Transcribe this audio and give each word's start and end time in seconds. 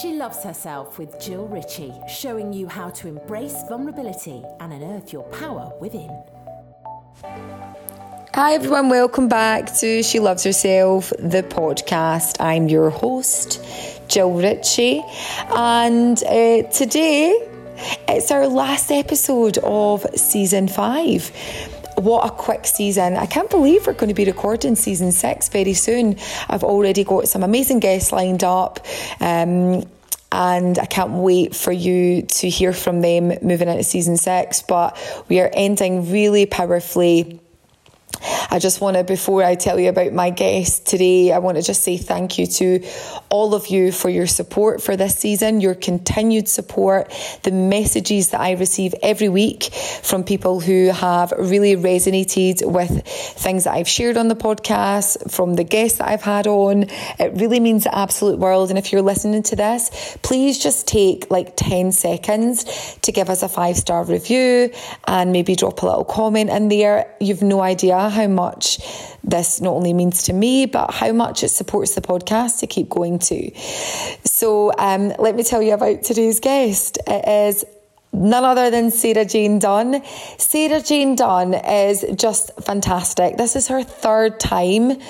She 0.00 0.14
loves 0.14 0.42
herself 0.42 0.98
with 0.98 1.20
Jill 1.20 1.46
Ritchie, 1.46 1.92
showing 2.08 2.52
you 2.52 2.66
how 2.66 2.90
to 2.90 3.06
embrace 3.06 3.62
vulnerability 3.68 4.42
and 4.58 4.72
unearth 4.72 5.12
your 5.12 5.22
power 5.24 5.72
within. 5.80 6.10
Hi, 8.34 8.54
everyone. 8.54 8.88
Welcome 8.88 9.28
back 9.28 9.72
to 9.76 10.02
She 10.02 10.18
Loves 10.18 10.42
Herself, 10.42 11.10
the 11.20 11.44
podcast. 11.44 12.40
I'm 12.40 12.68
your 12.68 12.90
host, 12.90 13.64
Jill 14.08 14.32
Ritchie, 14.32 15.04
and 15.54 16.20
uh, 16.24 16.62
today 16.70 17.48
it's 18.08 18.32
our 18.32 18.48
last 18.48 18.90
episode 18.90 19.58
of 19.58 20.04
season 20.16 20.66
five 20.66 21.30
what 21.96 22.26
a 22.26 22.30
quick 22.30 22.66
season. 22.66 23.16
I 23.16 23.26
can't 23.26 23.50
believe 23.50 23.86
we're 23.86 23.94
going 23.94 24.08
to 24.08 24.14
be 24.14 24.24
recording 24.24 24.76
season 24.76 25.12
six 25.12 25.48
very 25.48 25.74
soon. 25.74 26.18
I've 26.48 26.64
already 26.64 27.04
got 27.04 27.28
some 27.28 27.42
amazing 27.42 27.80
guests 27.80 28.12
lined 28.12 28.44
up. 28.44 28.84
Um, 29.20 29.84
and 30.32 30.80
I 30.80 30.86
can't 30.86 31.12
wait 31.12 31.54
for 31.54 31.70
you 31.70 32.22
to 32.22 32.48
hear 32.48 32.72
from 32.72 33.02
them 33.02 33.34
moving 33.40 33.68
into 33.68 33.84
season 33.84 34.16
six. 34.16 34.62
But 34.62 34.98
we 35.28 35.38
are 35.40 35.50
ending 35.52 36.10
really 36.10 36.44
powerfully 36.44 37.40
I 38.50 38.58
just 38.58 38.80
want 38.80 38.96
to, 38.96 39.04
before 39.04 39.42
I 39.42 39.54
tell 39.54 39.78
you 39.78 39.88
about 39.88 40.12
my 40.12 40.30
guest 40.30 40.86
today, 40.86 41.32
I 41.32 41.38
want 41.38 41.56
to 41.56 41.62
just 41.62 41.82
say 41.82 41.96
thank 41.96 42.38
you 42.38 42.46
to 42.46 42.84
all 43.28 43.54
of 43.54 43.68
you 43.68 43.92
for 43.92 44.08
your 44.08 44.26
support 44.26 44.82
for 44.82 44.96
this 44.96 45.16
season, 45.16 45.60
your 45.60 45.74
continued 45.74 46.48
support, 46.48 47.12
the 47.42 47.50
messages 47.50 48.30
that 48.30 48.40
I 48.40 48.52
receive 48.52 48.94
every 49.02 49.28
week 49.28 49.64
from 50.02 50.24
people 50.24 50.60
who 50.60 50.86
have 50.88 51.32
really 51.38 51.76
resonated 51.76 52.64
with 52.64 53.06
things 53.06 53.64
that 53.64 53.74
I've 53.74 53.88
shared 53.88 54.16
on 54.16 54.28
the 54.28 54.36
podcast, 54.36 55.30
from 55.30 55.54
the 55.54 55.64
guests 55.64 55.98
that 55.98 56.08
I've 56.08 56.22
had 56.22 56.46
on. 56.46 56.84
It 57.18 57.32
really 57.34 57.60
means 57.60 57.84
the 57.84 57.96
absolute 57.96 58.38
world. 58.38 58.70
And 58.70 58.78
if 58.78 58.92
you're 58.92 59.02
listening 59.02 59.42
to 59.44 59.56
this, 59.56 60.16
please 60.22 60.58
just 60.58 60.86
take 60.86 61.30
like 61.30 61.56
10 61.56 61.92
seconds 61.92 62.96
to 63.02 63.12
give 63.12 63.30
us 63.30 63.42
a 63.42 63.48
five 63.48 63.76
star 63.76 64.04
review 64.04 64.70
and 65.06 65.32
maybe 65.32 65.54
drop 65.54 65.82
a 65.82 65.86
little 65.86 66.04
comment 66.04 66.50
in 66.50 66.68
there. 66.68 67.14
You've 67.20 67.42
no 67.42 67.60
idea 67.60 68.08
how 68.14 68.26
much 68.26 68.78
this 69.22 69.60
not 69.60 69.72
only 69.72 69.92
means 69.92 70.22
to 70.24 70.32
me, 70.32 70.66
but 70.66 70.92
how 70.92 71.12
much 71.12 71.42
it 71.44 71.48
supports 71.48 71.94
the 71.94 72.00
podcast 72.00 72.60
to 72.60 72.66
keep 72.66 72.88
going 72.88 73.18
to. 73.18 73.50
So, 74.24 74.72
um, 74.78 75.12
let 75.18 75.34
me 75.34 75.42
tell 75.42 75.62
you 75.62 75.74
about 75.74 76.02
today's 76.02 76.40
guest. 76.40 76.98
It 77.06 77.28
is 77.28 77.64
none 78.12 78.44
other 78.44 78.70
than 78.70 78.90
Sarah 78.90 79.24
Jayne 79.24 79.58
Dunn. 79.58 80.02
Sarah 80.38 80.80
Jayne 80.80 81.16
Dunn 81.16 81.54
is 81.54 82.04
just 82.14 82.52
fantastic. 82.62 83.36
This 83.36 83.56
is 83.56 83.68
her 83.68 83.82
third 83.82 84.40
time 84.40 85.00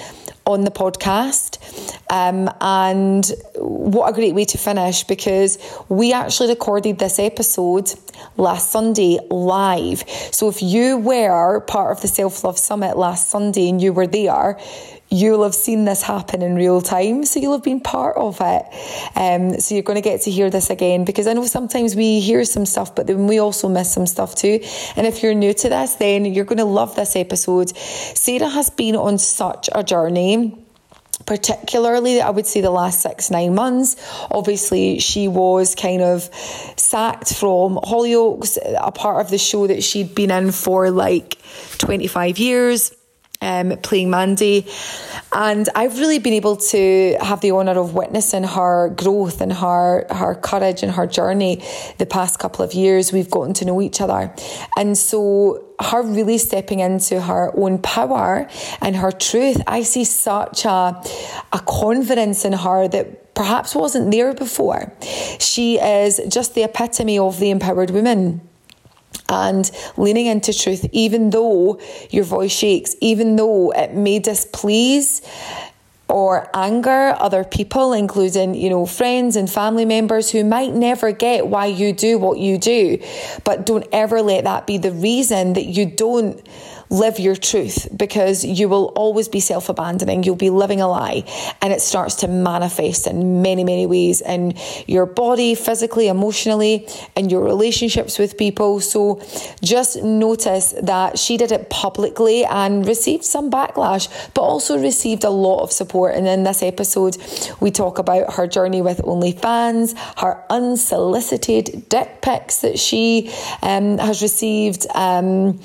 on 0.46 0.64
the 0.64 0.70
podcast. 0.70 1.58
Um, 2.10 2.50
and 2.60 3.30
what 3.56 4.10
a 4.10 4.12
great 4.12 4.34
way 4.34 4.44
to 4.44 4.58
finish 4.58 5.04
because 5.04 5.58
we 5.88 6.12
actually 6.12 6.50
recorded 6.50 6.98
this 6.98 7.18
episode 7.18 7.92
last 8.36 8.70
Sunday 8.70 9.18
live. 9.30 10.04
So 10.08 10.48
if 10.48 10.62
you 10.62 10.98
were 10.98 11.60
part 11.60 11.96
of 11.96 12.02
the 12.02 12.08
Self 12.08 12.44
Love 12.44 12.58
Summit 12.58 12.96
last 12.96 13.28
Sunday 13.28 13.68
and 13.68 13.80
you 13.80 13.92
were 13.92 14.06
there, 14.06 14.58
you'll 15.10 15.44
have 15.44 15.54
seen 15.54 15.84
this 15.84 16.02
happen 16.02 16.42
in 16.42 16.56
real 16.56 16.80
time. 16.80 17.24
So 17.24 17.40
you'll 17.40 17.52
have 17.52 17.62
been 17.62 17.80
part 17.80 18.16
of 18.16 18.38
it. 18.40 18.62
Um, 19.14 19.60
so 19.60 19.74
you're 19.74 19.84
going 19.84 19.96
to 19.96 20.02
get 20.02 20.22
to 20.22 20.30
hear 20.30 20.50
this 20.50 20.70
again 20.70 21.04
because 21.04 21.26
I 21.26 21.32
know 21.32 21.46
sometimes 21.46 21.94
we 21.94 22.20
hear 22.20 22.44
some 22.44 22.66
stuff, 22.66 22.94
but 22.94 23.06
then 23.06 23.26
we 23.26 23.38
also 23.38 23.68
miss 23.68 23.92
some 23.92 24.06
stuff 24.06 24.34
too. 24.34 24.60
And 24.96 25.06
if 25.06 25.22
you're 25.22 25.34
new 25.34 25.54
to 25.54 25.68
this, 25.68 25.94
then 25.94 26.24
you're 26.24 26.44
going 26.44 26.58
to 26.58 26.64
love 26.64 26.96
this 26.96 27.16
episode. 27.16 27.76
Sarah 27.76 28.48
has 28.48 28.70
been 28.70 28.96
on 28.96 29.18
such 29.18 29.68
a 29.74 29.82
journey 29.82 30.58
particularly 31.26 32.20
I 32.20 32.28
would 32.28 32.44
say 32.44 32.60
the 32.60 32.72
last 32.72 33.00
six, 33.00 33.30
nine 33.30 33.54
months. 33.54 33.96
Obviously, 34.30 34.98
she 34.98 35.28
was 35.28 35.74
kind 35.74 36.02
of 36.02 36.22
sacked 36.76 37.32
from 37.32 37.76
Hollyoaks, 37.76 38.58
a 38.78 38.90
part 38.90 39.24
of 39.24 39.30
the 39.30 39.38
show 39.38 39.66
that 39.68 39.82
she'd 39.82 40.14
been 40.14 40.30
in 40.30 40.50
for 40.50 40.90
like 40.90 41.38
25 41.78 42.38
years 42.38 42.92
um, 43.44 43.76
playing 43.78 44.10
Mandy. 44.10 44.66
And 45.32 45.68
I've 45.74 45.98
really 45.98 46.18
been 46.18 46.32
able 46.32 46.56
to 46.56 47.16
have 47.20 47.40
the 47.40 47.52
honour 47.52 47.78
of 47.78 47.94
witnessing 47.94 48.44
her 48.44 48.90
growth 48.90 49.40
and 49.40 49.52
her, 49.52 50.06
her 50.10 50.34
courage 50.34 50.82
and 50.82 50.92
her 50.92 51.06
journey 51.06 51.62
the 51.98 52.06
past 52.06 52.38
couple 52.38 52.64
of 52.64 52.72
years. 52.72 53.12
We've 53.12 53.30
gotten 53.30 53.54
to 53.54 53.64
know 53.64 53.80
each 53.82 54.00
other. 54.00 54.32
And 54.76 54.96
so 54.96 55.64
her 55.80 56.02
really 56.02 56.38
stepping 56.38 56.80
into 56.80 57.20
her 57.20 57.52
own 57.56 57.78
power 57.78 58.48
and 58.80 58.96
her 58.96 59.10
truth, 59.10 59.60
I 59.66 59.82
see 59.82 60.04
such 60.04 60.64
a, 60.64 61.02
a 61.52 61.60
confidence 61.66 62.44
in 62.44 62.52
her 62.52 62.88
that 62.88 63.34
perhaps 63.34 63.74
wasn't 63.74 64.12
there 64.12 64.32
before. 64.32 64.92
She 65.40 65.78
is 65.78 66.20
just 66.28 66.54
the 66.54 66.62
epitome 66.62 67.18
of 67.18 67.40
the 67.40 67.50
empowered 67.50 67.90
woman 67.90 68.40
and 69.28 69.70
leaning 69.96 70.26
into 70.26 70.52
truth, 70.52 70.86
even 70.92 71.30
though 71.30 71.80
your 72.10 72.24
voice 72.24 72.52
shakes, 72.52 72.94
even 73.00 73.36
though 73.36 73.70
it 73.72 73.94
may 73.94 74.18
displease 74.18 75.22
or 76.08 76.48
anger 76.54 77.16
other 77.18 77.44
people, 77.44 77.92
including, 77.92 78.54
you 78.54 78.68
know, 78.68 78.86
friends 78.86 79.36
and 79.36 79.50
family 79.50 79.84
members 79.84 80.30
who 80.30 80.44
might 80.44 80.72
never 80.72 81.12
get 81.12 81.46
why 81.46 81.66
you 81.66 81.92
do 81.92 82.18
what 82.18 82.38
you 82.38 82.58
do. 82.58 82.98
But 83.44 83.64
don't 83.66 83.86
ever 83.90 84.20
let 84.20 84.44
that 84.44 84.66
be 84.66 84.78
the 84.78 84.92
reason 84.92 85.54
that 85.54 85.64
you 85.64 85.86
don't 85.86 86.40
live 86.94 87.18
your 87.18 87.34
truth 87.34 87.88
because 87.96 88.44
you 88.44 88.68
will 88.68 88.86
always 88.94 89.28
be 89.28 89.40
self 89.40 89.68
abandoning. 89.68 90.22
You'll 90.22 90.36
be 90.36 90.50
living 90.50 90.80
a 90.80 90.88
lie 90.88 91.24
and 91.60 91.72
it 91.72 91.80
starts 91.80 92.14
to 92.16 92.28
manifest 92.28 93.06
in 93.06 93.42
many, 93.42 93.64
many 93.64 93.86
ways 93.86 94.20
in 94.20 94.54
your 94.86 95.04
body, 95.06 95.54
physically, 95.54 96.08
emotionally, 96.08 96.86
in 97.16 97.30
your 97.30 97.42
relationships 97.42 98.18
with 98.18 98.38
people. 98.38 98.80
So 98.80 99.20
just 99.62 100.02
notice 100.02 100.72
that 100.82 101.18
she 101.18 101.36
did 101.36 101.50
it 101.50 101.68
publicly 101.68 102.44
and 102.44 102.86
received 102.86 103.24
some 103.24 103.50
backlash, 103.50 104.08
but 104.34 104.42
also 104.42 104.78
received 104.78 105.24
a 105.24 105.30
lot 105.30 105.62
of 105.62 105.72
support. 105.72 106.14
And 106.14 106.26
in 106.28 106.44
this 106.44 106.62
episode, 106.62 107.16
we 107.60 107.70
talk 107.70 107.98
about 107.98 108.34
her 108.34 108.46
journey 108.46 108.82
with 108.82 108.98
OnlyFans, 108.98 109.98
her 110.18 110.44
unsolicited 110.48 111.88
dick 111.88 112.22
pics 112.22 112.58
that 112.60 112.78
she 112.78 113.32
um, 113.62 113.98
has 113.98 114.22
received. 114.22 114.86
Um, 114.94 115.60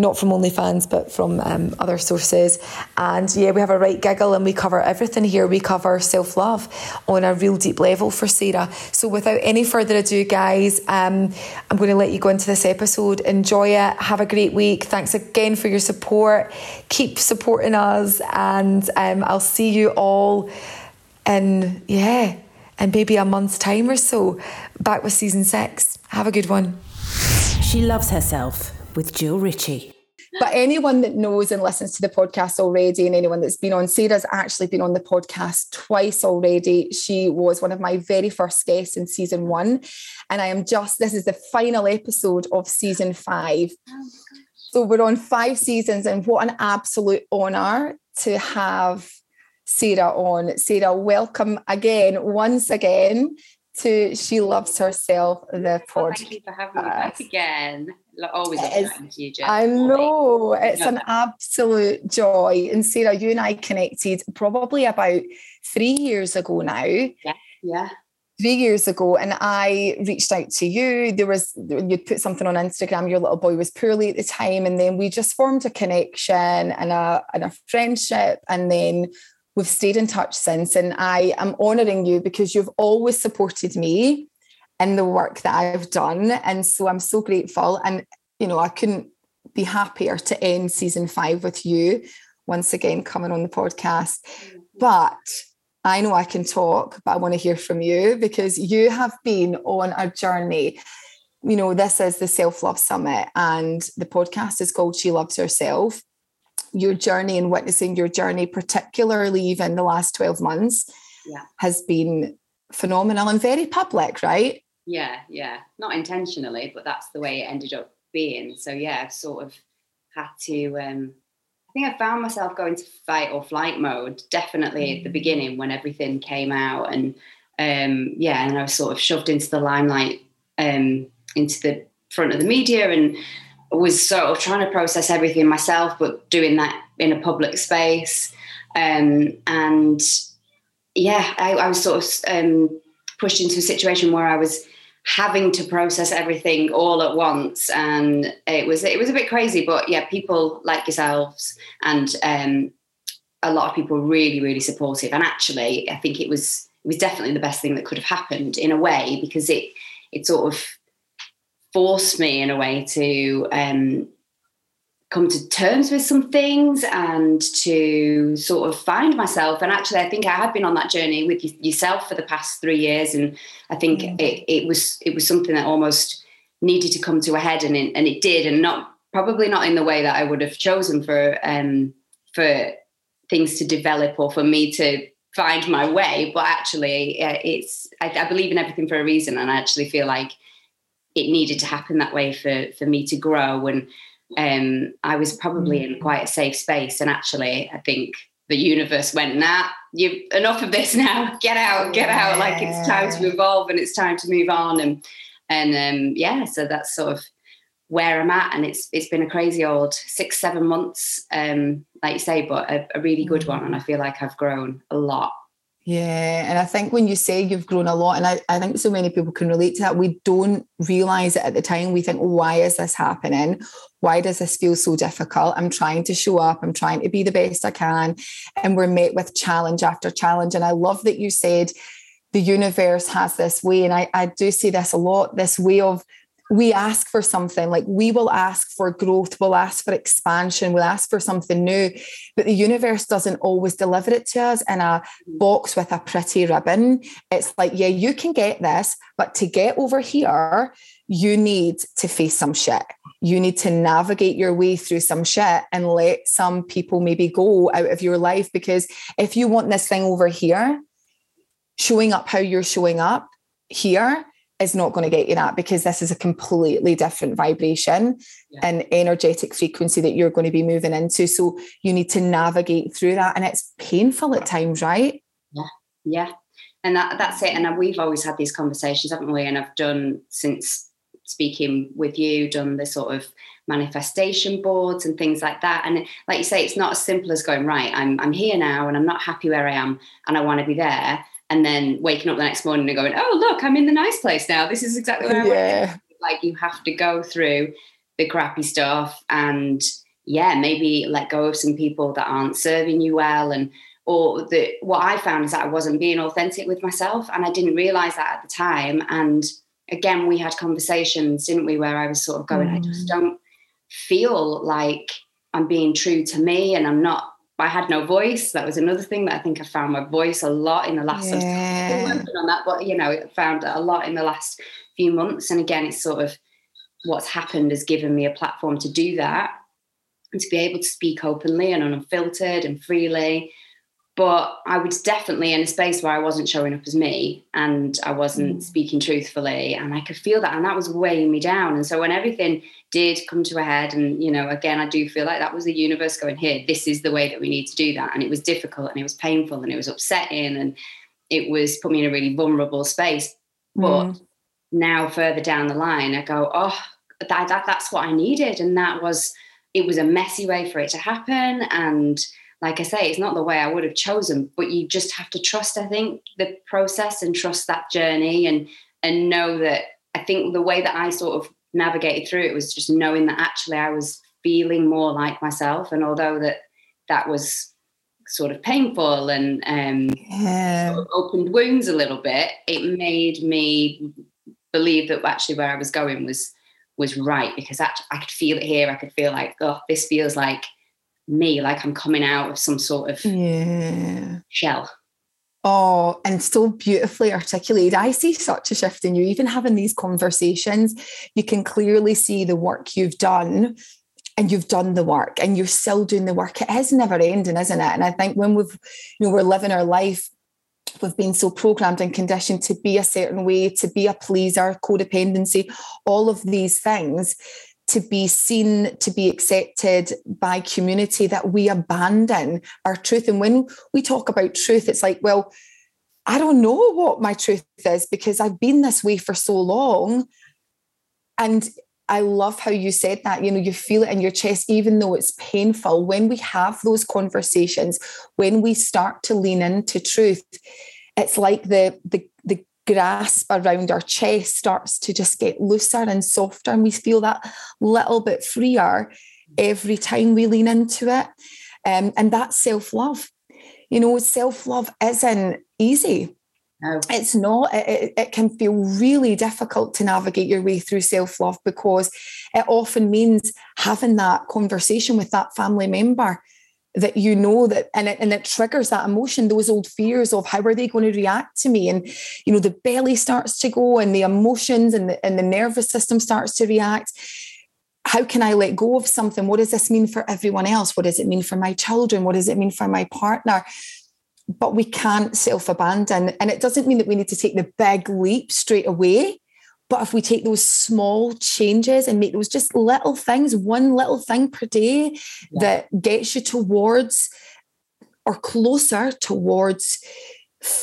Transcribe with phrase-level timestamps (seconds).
[0.00, 2.58] not from OnlyFans, but from um, other sources.
[2.96, 5.46] And yeah, we have a right giggle and we cover everything here.
[5.46, 6.68] We cover self love
[7.06, 8.72] on a real deep level for Sarah.
[8.92, 11.32] So without any further ado, guys, um,
[11.70, 13.20] I'm going to let you go into this episode.
[13.20, 13.96] Enjoy it.
[13.98, 14.84] Have a great week.
[14.84, 16.52] Thanks again for your support.
[16.88, 18.20] Keep supporting us.
[18.32, 20.50] And um, I'll see you all
[21.26, 22.36] in, yeah,
[22.78, 24.40] in maybe a month's time or so,
[24.80, 25.98] back with season six.
[26.08, 26.80] Have a good one.
[27.62, 29.94] She loves herself with Jill Ritchie.
[30.38, 33.88] But anyone that knows and listens to the podcast already, and anyone that's been on,
[33.88, 36.90] Sarah's actually been on the podcast twice already.
[36.92, 39.80] She was one of my very first guests in season one.
[40.30, 43.70] And I am just, this is the final episode of season five.
[43.88, 44.08] Oh
[44.54, 49.10] so we're on five seasons, and what an absolute honour to have
[49.64, 50.56] Sarah on.
[50.58, 53.34] Sarah, welcome again, once again
[53.78, 56.18] to She Loves Herself, the podcast.
[56.18, 57.88] Thank you for having me back again
[58.32, 59.48] always thank you, Jen.
[59.48, 62.68] I know it's an absolute joy.
[62.72, 65.22] And Sarah, you and I connected probably about
[65.64, 66.84] three years ago now.
[66.84, 67.88] Yeah, yeah.
[68.40, 71.12] Three years ago, and I reached out to you.
[71.12, 73.10] There was you'd put something on Instagram.
[73.10, 76.34] Your little boy was poorly at the time, and then we just formed a connection
[76.34, 79.10] and a and a friendship, and then
[79.56, 80.74] we've stayed in touch since.
[80.74, 84.29] And I am honouring you because you've always supported me
[84.80, 86.30] in the work that I've done.
[86.30, 87.78] And so I'm so grateful.
[87.84, 88.04] And,
[88.38, 89.08] you know, I couldn't
[89.54, 92.02] be happier to end season five with you
[92.46, 94.18] once again coming on the podcast.
[94.78, 95.18] But
[95.84, 99.16] I know I can talk, but I want to hear from you because you have
[99.22, 100.80] been on a journey.
[101.42, 105.36] You know, this is the Self Love Summit, and the podcast is called She Loves
[105.36, 106.02] Herself.
[106.72, 110.90] Your journey and witnessing your journey, particularly even the last 12 months,
[111.26, 111.44] yeah.
[111.56, 112.38] has been
[112.72, 114.62] phenomenal and very public, right?
[114.90, 115.58] Yeah, yeah.
[115.78, 118.56] Not intentionally, but that's the way it ended up being.
[118.56, 119.54] So, yeah, I've sort of
[120.14, 121.14] had to um,
[121.70, 124.98] I think I found myself going to fight or flight mode definitely mm.
[124.98, 125.12] at the mm.
[125.12, 127.14] beginning when everything came out, and
[127.60, 130.22] um, yeah, and I was sort of shoved into the limelight,
[130.58, 131.06] um,
[131.36, 133.16] into the front of the media, and
[133.70, 138.34] was sort of trying to process everything myself, but doing that in a public space,
[138.74, 140.00] um, and
[140.96, 142.80] yeah, I, I, was sort of um,
[143.20, 144.66] pushed into a situation where I was
[145.06, 147.70] having to process everything all at once.
[147.70, 152.72] And it was it was a bit crazy but yeah people like yourselves and um,
[153.42, 155.12] a lot of people really really supportive.
[155.12, 158.18] And actually i think it was it was definitely the best thing that could have
[158.18, 159.70] happened in a way because it
[160.12, 160.64] it sort of
[161.72, 164.08] forced me in a way to um,
[165.10, 169.60] come to terms with some things and to sort of find myself.
[169.60, 172.60] And actually, I think I have been on that journey with yourself for the past
[172.60, 173.36] three years, and
[173.68, 174.20] I think mm.
[174.20, 176.24] it, it was it was something that almost
[176.62, 179.66] needed to come to a head, and it, and it did, and not probably not
[179.66, 181.92] in the way that I would have chosen for um,
[182.32, 182.72] for
[183.28, 186.30] things to develop or for me to find my way.
[186.32, 189.90] But actually, uh, it's I, I believe in everything for a reason, and I actually
[189.90, 190.30] feel like
[191.16, 193.88] it needed to happen that way for for me to grow and
[194.36, 196.00] um, I was probably in mm.
[196.00, 197.00] quite a safe space.
[197.00, 198.14] And actually, I think
[198.48, 201.36] the universe went, nah, you enough of this now.
[201.40, 202.38] Get out, get out.
[202.38, 204.80] Like it's time to evolve and it's time to move on.
[204.80, 205.04] And
[205.48, 207.24] and um, yeah, so that's sort of
[207.88, 208.54] where I'm at.
[208.54, 212.70] And it's it's been a crazy old six, seven months, um, like you say, but
[212.70, 213.64] a, a really good one.
[213.64, 215.32] And I feel like I've grown a lot
[215.84, 218.78] yeah, and I think when you say you've grown a lot, and I, I think
[218.78, 221.92] so many people can relate to that, we don't realize it at the time.
[221.92, 223.60] We think, why is this happening?
[224.00, 225.54] Why does this feel so difficult?
[225.56, 228.16] I'm trying to show up, I'm trying to be the best I can.
[228.62, 230.54] And we're met with challenge after challenge.
[230.54, 231.72] And I love that you said
[232.32, 233.84] the universe has this way.
[233.84, 236.04] And I, I do see this a lot this way of
[236.50, 240.82] we ask for something like we will ask for growth we'll ask for expansion we'll
[240.82, 241.90] ask for something new
[242.36, 246.46] but the universe doesn't always deliver it to us in a box with a pretty
[246.46, 247.00] ribbon.
[247.30, 250.74] It's like yeah you can get this but to get over here
[251.12, 252.84] you need to face some shit.
[253.20, 257.68] You need to navigate your way through some shit and let some people maybe go
[257.74, 258.86] out of your life because
[259.18, 260.80] if you want this thing over here
[261.78, 263.28] showing up how you're showing up
[263.68, 264.24] here
[264.60, 268.18] is not going to get you that because this is a completely different vibration
[268.50, 268.60] yeah.
[268.62, 271.26] and energetic frequency that you're going to be moving into.
[271.26, 273.36] So you need to navigate through that.
[273.36, 275.22] And it's painful at times, right?
[275.52, 275.62] Yeah.
[276.04, 276.32] Yeah.
[276.84, 277.54] And that, that's it.
[277.54, 279.44] And we've always had these conversations, haven't we?
[279.44, 280.90] And I've done since
[281.24, 283.26] speaking with you, done the sort of
[283.68, 285.84] manifestation boards and things like that.
[285.86, 288.88] And like you say, it's not as simple as going, right, I'm I'm here now
[288.88, 292.00] and I'm not happy where I am and I want to be there and then
[292.00, 294.68] waking up the next morning and going, oh, look, I'm in the nice place now.
[294.68, 295.86] This is exactly where I yeah.
[295.86, 297.74] want Like you have to go through
[298.16, 299.82] the crappy stuff and
[300.24, 303.50] yeah, maybe let go of some people that aren't serving you well.
[303.50, 303.70] And
[304.06, 307.50] or the what I found is that I wasn't being authentic with myself and I
[307.50, 309.02] didn't realize that at the time.
[309.08, 309.44] And
[309.90, 312.76] again, we had conversations, didn't we, where I was sort of going, mm.
[312.76, 313.08] I just mm.
[313.08, 313.40] don't
[313.88, 315.10] feel like
[315.52, 317.29] I'm being true to me and I'm not
[317.60, 318.52] I had no voice.
[318.52, 321.04] That was another thing that I think I found my voice a lot in the
[321.04, 321.30] last.
[321.30, 322.04] Yeah.
[322.04, 324.60] working on that, but you know, found a lot in the last
[324.96, 325.50] few months.
[325.50, 326.38] And again, it's sort of
[327.04, 329.50] what's happened has given me a platform to do that
[330.32, 333.52] and to be able to speak openly and unfiltered and freely
[334.16, 337.98] but I was definitely in a space where I wasn't showing up as me and
[338.04, 338.62] I wasn't mm.
[338.62, 339.74] speaking truthfully.
[339.74, 340.54] And I could feel that.
[340.54, 341.74] And that was weighing me down.
[341.74, 345.08] And so when everything did come to a head, and, you know, again, I do
[345.08, 347.66] feel like that was the universe going, here, this is the way that we need
[347.66, 348.10] to do that.
[348.12, 350.76] And it was difficult and it was painful and it was upsetting and
[351.30, 353.34] it was put me in a really vulnerable space.
[353.76, 354.20] But mm.
[354.72, 356.78] now, further down the line, I go, oh,
[357.20, 358.58] that, that, that's what I needed.
[358.60, 359.32] And that was,
[359.72, 361.62] it was a messy way for it to happen.
[361.70, 362.20] And,
[362.62, 365.30] like I say, it's not the way I would have chosen, but you just have
[365.30, 368.68] to trust, I think, the process and trust that journey and
[369.02, 372.74] and know that I think the way that I sort of navigated through it was
[372.74, 375.92] just knowing that actually I was feeling more like myself.
[375.92, 376.58] And although that
[377.08, 377.72] that was
[378.26, 380.94] sort of painful and um, yeah.
[380.94, 384.12] sort of opened wounds a little bit, it made me
[384.72, 386.52] believe that actually where I was going was
[386.96, 388.90] was right because actually I could feel it here.
[388.90, 390.64] I could feel like, oh, this feels like
[391.30, 394.40] me, like I'm coming out of some sort of yeah.
[394.48, 394.90] shell.
[395.62, 397.94] Oh, and so beautifully articulated.
[397.94, 399.24] I see such a shift in you.
[399.26, 400.94] Even having these conversations,
[401.34, 403.76] you can clearly see the work you've done
[404.38, 406.62] and you've done the work and you're still doing the work.
[406.62, 407.92] It is never ending, isn't it?
[407.92, 408.78] And I think when we've,
[409.18, 410.30] you know, we're living our life,
[411.02, 414.78] we've been so programmed and conditioned to be a certain way, to be a pleaser,
[414.82, 415.70] codependency,
[416.06, 417.36] all of these things
[417.90, 423.28] to be seen, to be accepted by community, that we abandon our truth.
[423.28, 425.52] And when we talk about truth, it's like, well,
[426.26, 430.26] I don't know what my truth is because I've been this way for so long.
[431.38, 431.68] And
[432.08, 433.44] I love how you said that.
[433.44, 436.04] You know, you feel it in your chest, even though it's painful.
[436.04, 437.98] When we have those conversations,
[438.36, 440.42] when we start to lean into truth,
[441.16, 442.28] it's like the the
[442.86, 447.48] grasp around our chest starts to just get looser and softer, and we feel that
[447.80, 449.10] little bit freer
[449.58, 451.26] every time we lean into it.
[451.84, 453.30] Um, and that's self love.
[453.90, 456.36] You know, self love isn't easy.
[456.82, 457.00] No.
[457.10, 457.74] It's not.
[457.74, 462.10] It, it, can feel really difficult to navigate your way through self love because
[462.54, 466.42] it often means having that conversation with that family member
[466.94, 470.46] that you know that and it, and it triggers that emotion those old fears of
[470.46, 471.88] how are they going to react to me?
[471.88, 472.06] And
[472.44, 475.88] you know the belly starts to go and the emotions and the, and the nervous
[475.88, 477.12] system starts to react.
[478.06, 479.46] How can i let go of something?
[479.46, 480.96] What does this mean for everyone else?
[480.96, 482.24] What does it mean for my children?
[482.24, 483.64] What does it mean for my partner?
[484.48, 487.70] But we can't self abandon and it doesn't mean that we need to take the
[487.78, 489.39] big leap straight away
[489.90, 494.18] but if we take those small changes and make those just little things, one little
[494.18, 495.18] thing per day
[495.50, 495.60] yeah.
[495.60, 497.28] that gets you towards
[498.24, 499.98] or closer towards,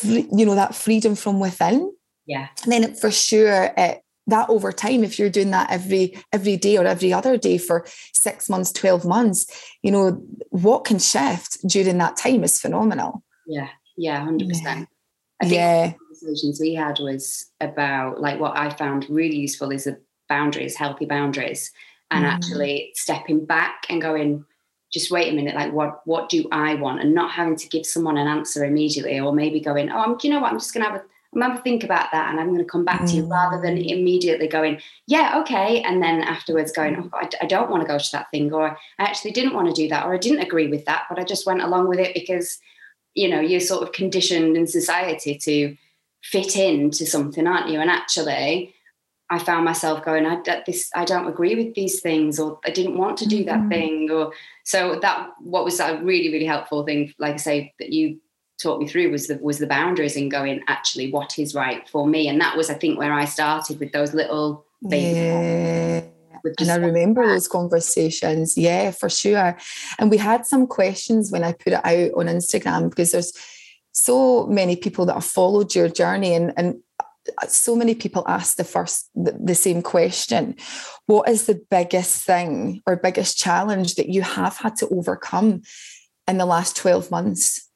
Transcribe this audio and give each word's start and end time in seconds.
you 0.04 0.46
know, 0.46 0.56
that 0.56 0.76
freedom 0.76 1.16
from 1.16 1.40
within. 1.40 1.94
Yeah. 2.26 2.50
And 2.64 2.72
then 2.72 2.96
for 2.96 3.10
sure, 3.10 3.72
it, 3.78 4.02
that 4.28 4.50
over 4.50 4.74
time, 4.74 5.06
if 5.06 5.18
you're 5.18 5.30
doing 5.30 5.52
that 5.52 5.72
every 5.72 6.22
every 6.34 6.58
day 6.58 6.78
or 6.78 6.86
every 6.86 7.14
other 7.14 7.38
day 7.38 7.58
for 7.58 7.86
six 8.14 8.50
months, 8.50 8.74
12 8.74 9.06
months, 9.06 9.46
you 9.82 9.92
know, 9.92 10.22
what 10.50 10.84
can 10.84 11.00
shift 11.00 11.66
during 11.66 11.98
that 12.00 12.18
time 12.18 12.44
is 12.44 12.60
phenomenal. 12.60 13.24
Yeah. 13.48 13.70
Yeah. 13.96 14.28
100%. 14.28 14.50
Yeah. 14.52 14.86
I 15.42 15.46
think 15.46 15.54
yeah. 15.54 15.94
Conversations 16.20 16.60
we 16.60 16.74
had 16.74 17.00
was 17.00 17.46
about 17.62 18.20
like 18.22 18.40
what 18.40 18.58
I 18.58 18.70
found 18.70 19.10
really 19.10 19.38
useful 19.38 19.72
is 19.72 19.86
the 19.86 20.00
boundaries, 20.30 20.76
healthy 20.76 21.06
boundaries, 21.06 21.72
and 22.12 22.26
mm. 22.26 22.30
actually 22.30 22.92
stepping 22.96 23.46
back 23.46 23.86
and 23.90 24.02
going, 24.02 24.46
just 24.92 25.12
wait 25.12 25.32
a 25.32 25.36
minute, 25.36 25.56
like 25.56 25.74
what 25.74 26.02
what 26.06 26.30
do 26.30 26.48
I 26.52 26.76
want, 26.76 27.02
and 27.02 27.14
not 27.14 27.32
having 27.32 27.56
to 27.56 27.70
give 27.70 27.86
someone 27.86 28.18
an 28.18 28.28
answer 28.28 28.64
immediately, 28.64 29.20
or 29.20 29.34
maybe 29.34 29.60
going, 29.60 29.90
oh, 29.92 30.00
I'm, 30.00 30.18
you 30.22 30.30
know 30.30 30.40
what, 30.40 30.52
I'm 30.52 30.60
just 30.60 30.74
gonna 30.74 30.86
have 30.86 30.96
a 30.96 31.04
I'm 31.34 31.42
gonna 31.42 31.62
think 31.62 31.84
about 31.84 32.12
that, 32.12 32.32
and 32.32 32.40
I'm 32.40 32.52
gonna 32.52 32.66
come 32.66 32.86
back 32.86 33.02
mm. 33.02 33.10
to 33.10 33.16
you, 33.18 33.26
rather 33.26 33.62
than 33.62 33.78
mm. 33.78 33.90
immediately 33.90 34.48
going, 34.48 34.80
yeah, 35.08 35.40
okay, 35.42 35.82
and 35.82 36.02
then 36.02 36.22
afterwards 36.22 36.72
going, 36.72 36.96
oh, 36.98 37.10
I, 37.14 37.30
I 37.42 37.46
don't 37.46 37.70
want 37.70 37.82
to 37.82 37.88
go 37.88 37.98
to 37.98 38.12
that 38.14 38.32
thing, 38.32 38.52
or 38.54 38.78
I 39.00 39.04
actually 39.04 39.32
didn't 39.32 39.54
want 39.54 39.68
to 39.68 39.82
do 39.82 39.90
that, 39.90 40.06
or 40.06 40.14
I 40.14 40.18
didn't 40.18 40.42
agree 40.42 40.68
with 40.68 40.86
that, 40.86 41.04
but 41.10 41.20
I 41.20 41.24
just 41.24 41.46
went 41.46 41.62
along 41.62 41.90
with 41.90 42.00
it 42.00 42.14
because 42.14 42.60
you 43.14 43.28
know 43.28 43.40
you're 43.40 43.60
sort 43.60 43.84
of 43.84 43.92
conditioned 43.92 44.56
in 44.56 44.68
society 44.68 45.38
to 45.38 45.76
fit 46.24 46.56
into 46.56 47.06
something 47.06 47.48
aren't 47.48 47.70
you 47.70 47.80
and 47.80 47.90
actually 47.90 48.74
I 49.30 49.40
found 49.40 49.66
myself 49.66 50.06
going, 50.06 50.26
I, 50.26 50.42
this, 50.66 50.90
I 50.96 51.04
don't 51.04 51.28
agree 51.28 51.56
with 51.56 51.76
these 51.76 52.00
things, 52.00 52.40
or 52.40 52.60
I 52.66 52.70
didn't 52.70 52.98
want 52.98 53.18
to 53.18 53.28
do 53.28 53.44
that 53.44 53.60
mm-hmm. 53.60 53.70
thing, 53.70 54.12
or 54.12 54.32
so 54.64 55.00
that. 55.02 55.32
What 55.42 55.66
was 55.66 55.80
a 55.80 56.00
really, 56.02 56.32
really 56.32 56.46
helpful 56.46 56.86
thing, 56.86 57.14
like 57.20 57.34
I 57.34 57.38
say, 57.38 57.74
that 57.80 57.92
you 57.92 58.20
taught 58.62 58.80
me 58.80 58.88
through 58.88 59.12
was 59.12 59.28
the 59.28 59.38
was 59.42 59.60
the 59.60 59.68
boundaries 59.68 60.16
and 60.16 60.32
going, 60.32 60.62
actually, 60.68 61.12
what 61.12 61.38
is 61.38 61.54
right 61.54 61.88
for 61.90 62.08
me, 62.08 62.30
and 62.30 62.40
that 62.40 62.56
was, 62.56 62.70
I 62.70 62.76
think, 62.76 62.98
where 62.98 63.14
I 63.14 63.26
started 63.26 63.80
with 63.80 63.92
those 63.92 64.14
little 64.14 64.66
baby. 64.88 65.18
Yeah. 65.18 66.02
And 66.60 66.72
I 66.72 66.76
remember 66.78 67.28
those 67.28 67.48
conversations. 67.48 68.58
Yeah, 68.58 68.92
for 68.92 69.10
sure. 69.10 69.58
And 70.00 70.10
we 70.10 70.16
had 70.18 70.46
some 70.46 70.68
questions 70.68 71.32
when 71.32 71.44
I 71.44 71.52
put 71.52 71.74
it 71.74 71.86
out 71.86 72.12
on 72.14 72.28
Instagram 72.28 72.90
because 72.90 73.12
there's 73.12 73.34
so 73.98 74.46
many 74.46 74.76
people 74.76 75.08
that 75.08 75.16
have 75.16 75.26
followed 75.26 75.74
your 75.74 75.90
journey 75.90 76.36
and, 76.36 76.54
and 76.56 76.76
so 77.48 77.76
many 77.76 77.96
people 77.96 78.24
ask 78.28 78.56
the 78.56 78.64
first 78.64 79.10
the, 79.16 79.56
same 79.56 79.82
question 79.82 80.56
what 81.08 81.28
is 81.28 81.48
the 81.48 81.60
biggest 81.72 82.24
thing 82.24 82.80
or 82.86 82.96
biggest 82.96 83.40
challenge 83.40 83.96
that 83.96 84.08
you 84.08 84.22
have 84.22 84.56
had 84.58 84.76
to 84.76 84.88
overcome 84.90 85.64
in 86.28 86.38
the 86.38 86.46
last 86.46 86.76
12 86.78 87.10
months 87.10 87.70